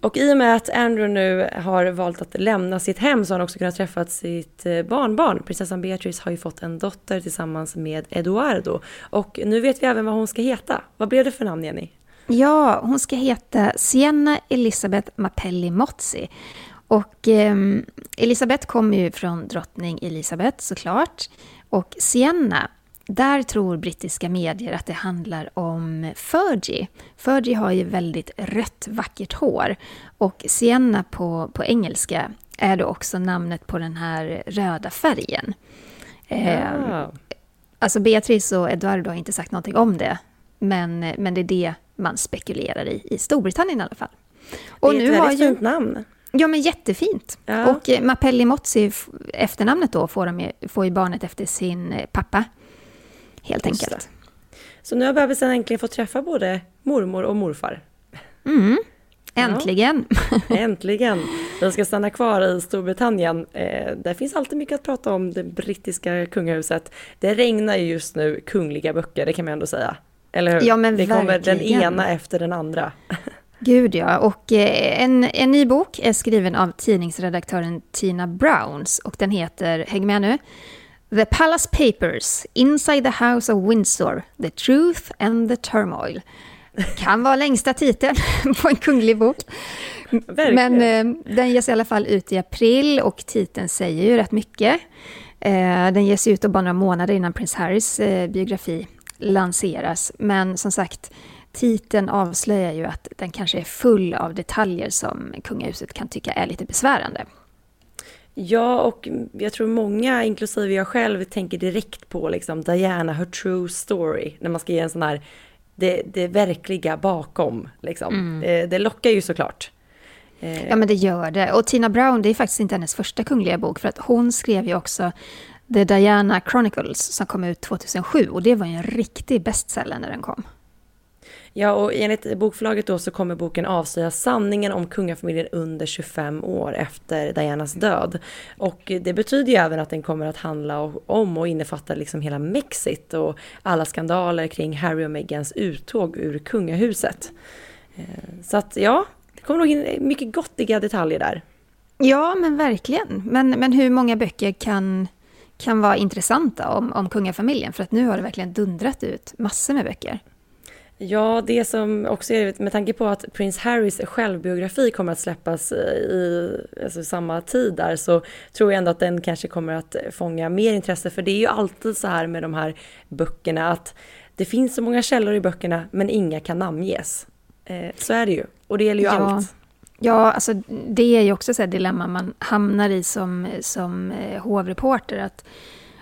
Och 0.00 0.16
i 0.16 0.32
och 0.32 0.36
med 0.36 0.56
att 0.56 0.70
Andrew 0.70 1.08
nu 1.08 1.48
har 1.62 1.86
valt 1.86 2.22
att 2.22 2.40
lämna 2.40 2.78
sitt 2.78 2.98
hem 2.98 3.24
så 3.24 3.34
har 3.34 3.38
han 3.38 3.44
också 3.44 3.58
kunnat 3.58 3.76
träffa 3.76 4.06
sitt 4.06 4.66
eh, 4.66 4.82
barnbarn. 4.82 5.42
Prinsessan 5.42 5.80
Beatrice 5.80 6.20
har 6.20 6.30
ju 6.30 6.36
fått 6.36 6.62
en 6.62 6.78
dotter 6.78 7.20
tillsammans 7.20 7.76
med 7.76 8.04
Eduardo. 8.10 8.80
Och 9.00 9.40
nu 9.44 9.60
vet 9.60 9.82
vi 9.82 9.86
även 9.86 10.04
vad 10.04 10.14
hon 10.14 10.26
ska 10.26 10.42
heta. 10.42 10.82
Vad 10.96 11.08
blev 11.08 11.24
det 11.24 11.30
för 11.30 11.44
namn 11.44 11.64
Jenny? 11.64 11.88
Ja, 12.26 12.80
hon 12.82 12.98
ska 12.98 13.16
heta 13.16 13.72
Sienna 13.76 14.38
Elisabeth 14.48 15.10
Mapelli 15.16 15.70
Mozzi. 15.70 16.28
Och 16.88 17.28
eh, 17.28 17.56
Elisabeth 18.16 18.66
kommer 18.66 18.98
ju 18.98 19.10
från 19.10 19.48
drottning 19.48 19.98
Elisabeth 20.02 20.56
såklart. 20.58 21.30
Och 21.70 21.94
Sienna 21.98 22.70
där 23.06 23.42
tror 23.42 23.76
brittiska 23.76 24.28
medier 24.28 24.72
att 24.72 24.86
det 24.86 24.92
handlar 24.92 25.58
om 25.58 26.12
Fergie. 26.16 26.88
Fergie 27.16 27.54
har 27.54 27.70
ju 27.70 27.84
väldigt 27.84 28.30
rött 28.36 28.88
vackert 28.90 29.32
hår 29.32 29.76
och 30.18 30.44
Sienna 30.48 31.04
på, 31.10 31.50
på 31.54 31.64
engelska 31.64 32.30
är 32.58 32.76
då 32.76 32.84
också 32.84 33.18
namnet 33.18 33.66
på 33.66 33.78
den 33.78 33.96
här 33.96 34.42
röda 34.46 34.90
färgen. 34.90 35.54
Ja. 36.28 36.36
Eh, 36.36 37.08
alltså 37.78 38.00
Beatrice 38.00 38.52
och 38.52 38.70
Eduardo 38.70 39.10
har 39.10 39.16
inte 39.16 39.32
sagt 39.32 39.52
någonting 39.52 39.76
om 39.76 39.98
det, 39.98 40.18
men, 40.58 41.00
men 41.18 41.34
det 41.34 41.40
är 41.40 41.44
det 41.44 41.74
man 41.96 42.16
spekulerar 42.16 42.88
i, 42.88 43.02
i 43.04 43.18
Storbritannien 43.18 43.80
i 43.80 43.82
alla 43.82 43.94
fall. 43.94 44.08
Och 44.68 44.92
det 44.92 45.06
är 45.06 45.12
ett 45.12 45.18
väldigt 45.18 45.38
fint 45.38 45.60
namn. 45.60 46.04
Ja, 46.32 46.46
men 46.46 46.60
jättefint. 46.60 47.38
Ja. 47.46 47.66
Och 47.66 47.88
eh, 47.88 48.02
Mapelli 48.02 48.44
Mozzi, 48.44 48.92
efternamnet 49.34 49.92
då, 49.92 50.06
får, 50.06 50.26
de, 50.26 50.50
får 50.68 50.84
ju 50.84 50.90
barnet 50.90 51.24
efter 51.24 51.46
sin 51.46 51.92
eh, 51.92 52.06
pappa 52.12 52.44
helt 53.44 53.66
Just 53.66 53.82
enkelt. 53.82 54.08
Det. 54.10 54.56
Så 54.82 54.96
nu 54.96 55.06
har 55.06 55.12
bebisen 55.12 55.50
äntligen 55.50 55.78
fått 55.78 55.90
träffa 55.90 56.22
både 56.22 56.60
mormor 56.82 57.22
och 57.22 57.36
morfar. 57.36 57.82
Mm. 58.46 58.78
Äntligen! 59.34 60.04
Ja, 60.48 60.56
äntligen! 60.56 61.22
Vi 61.60 61.72
ska 61.72 61.84
stanna 61.84 62.10
kvar 62.10 62.56
i 62.56 62.60
Storbritannien. 62.60 63.46
Eh, 63.52 63.96
där 63.96 64.14
finns 64.14 64.34
alltid 64.34 64.58
mycket 64.58 64.74
att 64.74 64.82
prata 64.82 65.12
om 65.12 65.32
det 65.32 65.44
brittiska 65.44 66.26
kungahuset. 66.26 66.92
Det 67.18 67.34
regnar 67.34 67.76
ju 67.76 67.86
just 67.86 68.16
nu 68.16 68.40
kungliga 68.46 68.92
böcker, 68.92 69.26
det 69.26 69.32
kan 69.32 69.44
man 69.44 69.52
ändå 69.52 69.66
säga. 69.66 69.96
Eller 70.32 70.52
hur? 70.52 70.66
Ja, 70.68 70.76
men 70.76 70.96
det 70.96 71.06
verkligen. 71.06 71.20
kommer 71.20 71.38
den 71.38 71.60
ena 71.60 72.08
efter 72.08 72.38
den 72.38 72.52
andra. 72.52 72.92
Gud 73.58 73.94
ja, 73.94 74.18
och 74.18 74.52
eh, 74.52 75.02
en, 75.02 75.24
en 75.24 75.50
ny 75.50 75.66
bok 75.66 75.98
är 76.02 76.12
skriven 76.12 76.54
av 76.54 76.72
tidningsredaktören 76.76 77.82
Tina 77.92 78.26
Browns 78.26 78.98
och 78.98 79.16
den 79.18 79.30
heter, 79.30 79.84
häng 79.88 80.06
med 80.06 80.22
nu, 80.22 80.38
The 81.14 81.26
Palace 81.26 81.68
Papers, 81.72 82.46
Inside 82.54 83.04
the 83.04 83.24
House 83.24 83.52
of 83.52 83.62
Windsor, 83.62 84.24
The 84.42 84.50
Truth 84.50 85.12
and 85.18 85.48
the 85.48 85.56
Turmoil. 85.56 86.20
Kan 86.96 87.22
vara 87.22 87.36
längsta 87.36 87.74
titeln 87.74 88.16
på 88.62 88.68
en 88.68 88.76
kunglig 88.76 89.18
bok. 89.18 89.36
Men 90.36 90.82
eh, 90.82 91.34
den 91.34 91.50
ges 91.50 91.68
i 91.68 91.72
alla 91.72 91.84
fall 91.84 92.06
ut 92.06 92.32
i 92.32 92.38
april 92.38 93.00
och 93.00 93.16
titeln 93.16 93.68
säger 93.68 94.02
ju 94.02 94.16
rätt 94.16 94.32
mycket. 94.32 94.80
Eh, 95.40 95.92
den 95.92 96.06
ges 96.06 96.26
ut 96.26 96.40
bara 96.40 96.62
några 96.62 96.72
månader 96.72 97.14
innan 97.14 97.32
Prince 97.32 97.58
Harrys 97.58 98.00
eh, 98.00 98.30
biografi 98.30 98.86
lanseras. 99.18 100.12
Men 100.18 100.58
som 100.58 100.72
sagt, 100.72 101.10
titeln 101.52 102.08
avslöjar 102.08 102.72
ju 102.72 102.84
att 102.84 103.08
den 103.16 103.30
kanske 103.30 103.58
är 103.58 103.64
full 103.64 104.14
av 104.14 104.34
detaljer 104.34 104.90
som 104.90 105.34
kungahuset 105.44 105.92
kan 105.92 106.08
tycka 106.08 106.32
är 106.32 106.46
lite 106.46 106.64
besvärande. 106.64 107.24
Ja, 108.34 108.80
och 108.80 109.08
jag 109.32 109.52
tror 109.52 109.66
många, 109.66 110.24
inklusive 110.24 110.74
jag 110.74 110.88
själv, 110.88 111.24
tänker 111.24 111.58
direkt 111.58 112.08
på 112.08 112.28
liksom 112.28 112.62
Diana, 112.62 113.12
her 113.12 113.24
true 113.24 113.68
story, 113.68 114.36
när 114.40 114.50
man 114.50 114.60
ska 114.60 114.72
ge 114.72 114.78
en 114.78 114.90
sån 114.90 115.02
här, 115.02 115.20
det, 115.74 116.02
det 116.06 116.28
verkliga 116.28 116.96
bakom. 116.96 117.68
Liksom. 117.82 118.14
Mm. 118.14 118.40
Det, 118.40 118.66
det 118.66 118.78
lockar 118.78 119.10
ju 119.10 119.20
såklart. 119.20 119.70
Eh, 120.40 120.68
ja, 120.68 120.76
men 120.76 120.88
det 120.88 120.94
gör 120.94 121.30
det. 121.30 121.52
Och 121.52 121.66
Tina 121.66 121.88
Brown, 121.88 122.22
det 122.22 122.28
är 122.28 122.34
faktiskt 122.34 122.60
inte 122.60 122.74
hennes 122.74 122.94
första 122.94 123.24
kungliga 123.24 123.58
bok, 123.58 123.78
för 123.78 123.88
att 123.88 123.98
hon 123.98 124.32
skrev 124.32 124.66
ju 124.66 124.74
också 124.74 125.12
The 125.74 125.84
Diana 125.84 126.40
Chronicles 126.50 126.98
som 126.98 127.26
kom 127.26 127.44
ut 127.44 127.60
2007 127.60 128.28
och 128.28 128.42
det 128.42 128.54
var 128.54 128.66
ju 128.66 128.72
en 128.72 128.82
riktig 128.82 129.42
bestseller 129.42 129.98
när 129.98 130.10
den 130.10 130.22
kom. 130.22 130.42
Ja, 131.56 131.72
och 131.72 131.94
enligt 131.94 132.38
bokförlaget 132.38 132.86
då 132.86 132.98
så 132.98 133.10
kommer 133.10 133.34
boken 133.34 133.66
avslöja 133.66 134.10
sanningen 134.10 134.72
om 134.72 134.86
kungafamiljen 134.86 135.46
under 135.52 135.86
25 135.86 136.44
år 136.44 136.74
efter 136.74 137.32
Dianas 137.32 137.72
död. 137.72 138.18
Och 138.58 138.92
det 139.00 139.12
betyder 139.12 139.52
ju 139.52 139.58
även 139.58 139.80
att 139.80 139.90
den 139.90 140.02
kommer 140.02 140.26
att 140.26 140.36
handla 140.36 140.92
om 141.06 141.38
och 141.38 141.48
innefatta 141.48 141.94
liksom 141.94 142.20
hela 142.20 142.38
Mexit 142.38 143.14
och 143.14 143.38
alla 143.62 143.84
skandaler 143.84 144.46
kring 144.46 144.76
Harry 144.76 145.06
och 145.06 145.10
Meghans 145.10 145.52
uttåg 145.52 146.16
ur 146.16 146.38
kungahuset. 146.38 147.32
Eh, 147.96 148.04
så 148.42 148.56
att 148.56 148.76
ja, 148.76 149.04
det 149.34 149.40
kommer 149.40 149.58
nog 149.58 149.68
in 149.68 150.08
mycket 150.08 150.34
gottiga 150.34 150.80
detaljer 150.80 151.18
där. 151.18 151.42
Ja, 151.98 152.34
men 152.34 152.56
verkligen. 152.56 153.22
Men, 153.24 153.50
men 153.50 153.72
hur 153.72 153.90
många 153.90 154.16
böcker 154.16 154.52
kan, 154.52 155.08
kan 155.56 155.80
vara 155.80 155.96
intressanta 155.96 156.68
om, 156.68 156.92
om 156.92 157.08
kungafamiljen? 157.08 157.72
För 157.72 157.82
att 157.82 157.92
nu 157.92 158.06
har 158.06 158.16
det 158.16 158.22
verkligen 158.22 158.52
dundrat 158.52 159.04
ut 159.04 159.34
massor 159.38 159.74
med 159.74 159.84
böcker. 159.84 160.20
Ja, 160.98 161.42
det 161.46 161.64
som 161.64 162.06
också 162.06 162.34
är 162.34 162.62
med 162.62 162.72
tanke 162.72 162.92
på 162.92 163.06
att 163.06 163.24
Prince 163.32 163.60
Harrys 163.60 164.00
självbiografi 164.04 164.90
kommer 164.90 165.12
att 165.12 165.18
släppas 165.18 165.72
i 165.72 166.50
alltså, 166.84 167.04
samma 167.04 167.40
tid 167.40 167.74
där 167.74 167.96
så 167.96 168.22
tror 168.52 168.72
jag 168.72 168.78
ändå 168.78 168.90
att 168.90 168.98
den 168.98 169.20
kanske 169.20 169.48
kommer 169.48 169.72
att 169.72 169.96
fånga 170.12 170.48
mer 170.48 170.72
intresse 170.72 171.10
för 171.10 171.22
det 171.22 171.30
är 171.30 171.38
ju 171.38 171.46
alltid 171.46 171.96
så 171.96 172.08
här 172.08 172.26
med 172.26 172.42
de 172.42 172.54
här 172.54 172.74
böckerna 173.08 173.70
att 173.70 173.94
det 174.36 174.44
finns 174.44 174.74
så 174.74 174.82
många 174.82 175.02
källor 175.02 175.34
i 175.34 175.40
böckerna 175.40 175.84
men 175.90 176.10
inga 176.10 176.40
kan 176.40 176.58
namnges. 176.58 177.26
Eh, 177.64 177.90
så 177.96 178.12
är 178.12 178.26
det 178.26 178.32
ju 178.32 178.44
och 178.66 178.78
det 178.78 178.84
gäller 178.84 179.02
ju 179.02 179.06
Ja. 179.08 179.12
allt. 179.12 179.54
Ja, 179.98 180.32
alltså 180.32 180.52
det 180.88 181.16
är 181.16 181.22
ju 181.22 181.32
också 181.32 181.62
ett 181.62 181.70
dilemma 181.70 182.06
man 182.06 182.34
hamnar 182.38 182.90
i 182.90 183.02
som, 183.02 183.46
som 183.60 184.10
eh, 184.12 184.42
hovreporter. 184.42 185.18
Att 185.18 185.44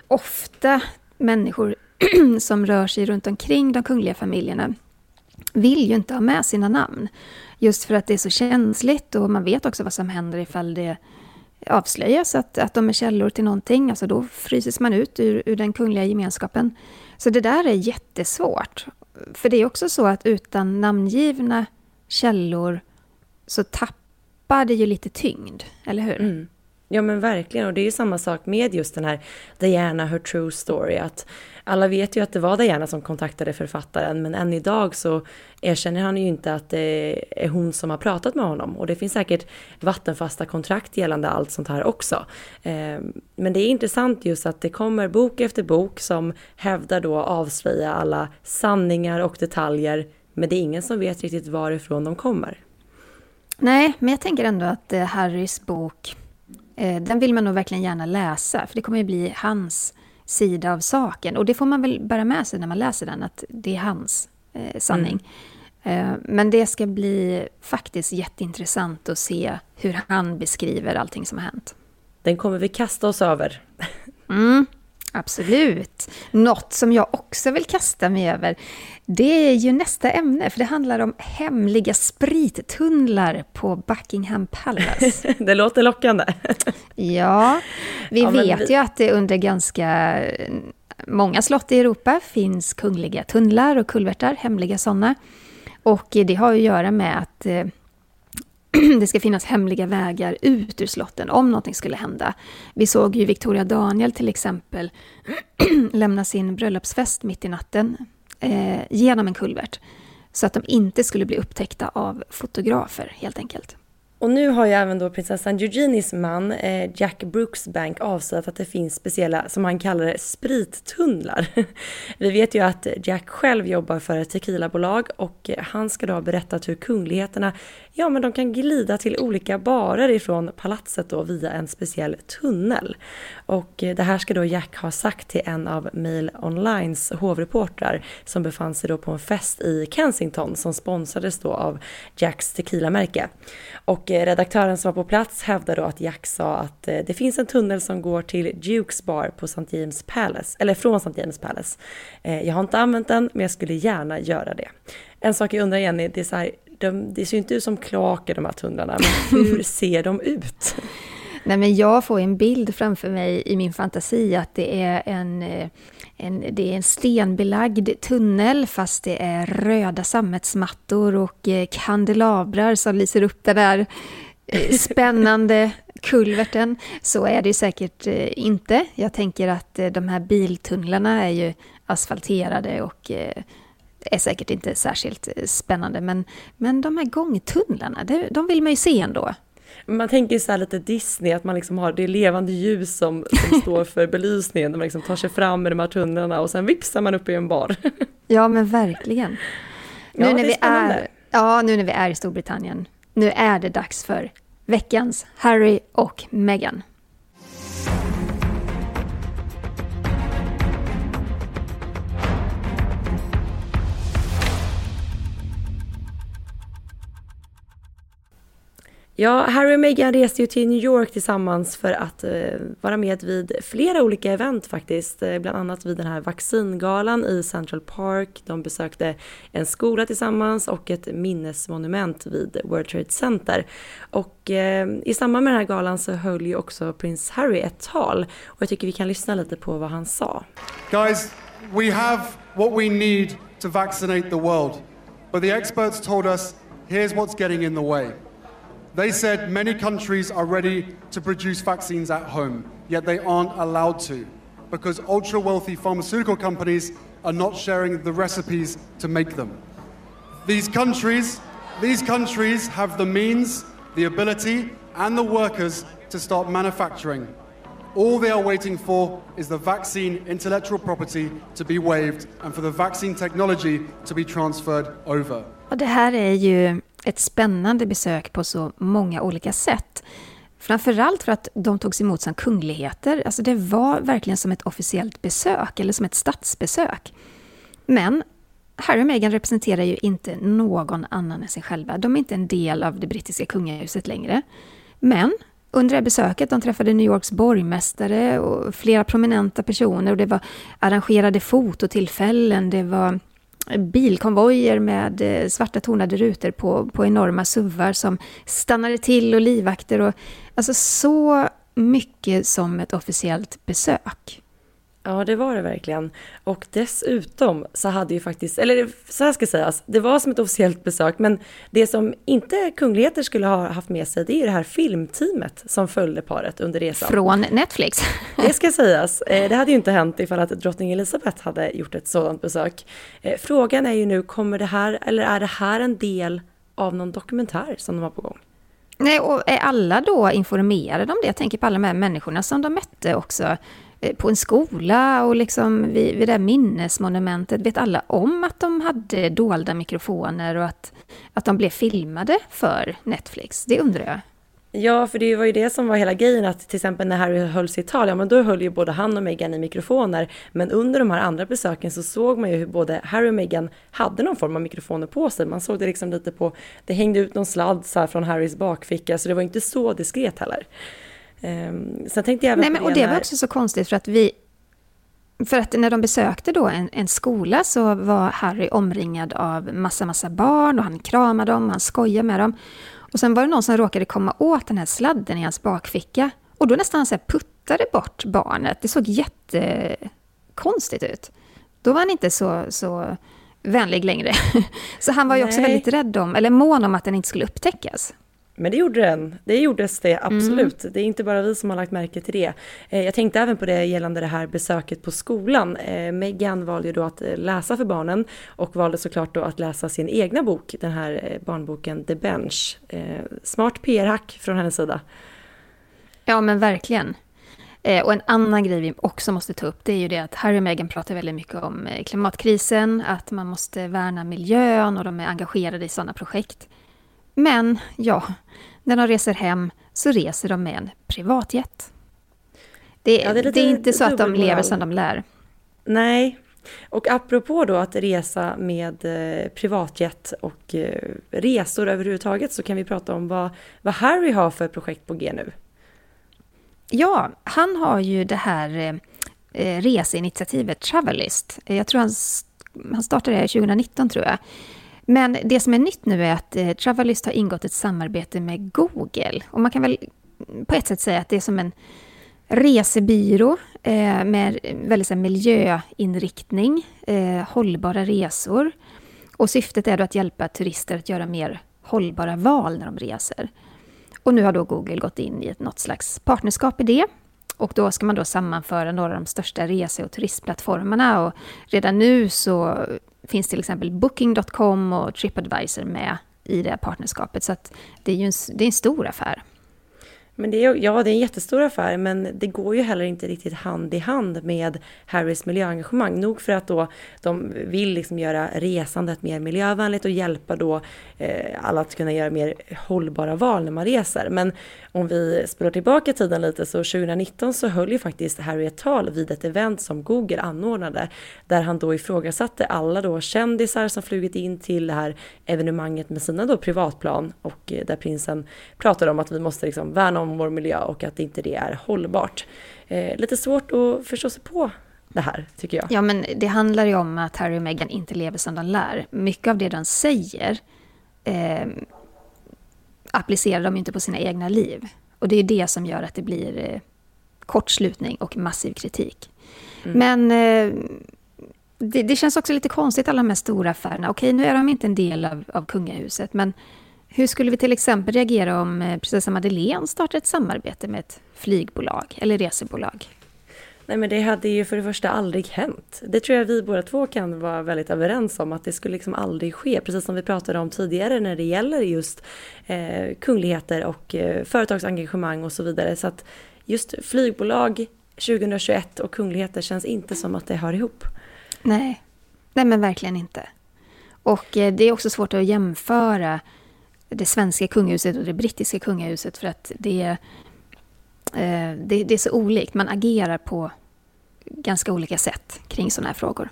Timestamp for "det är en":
164.54-165.42, 166.50-166.82, 488.54-488.72, 491.02-491.18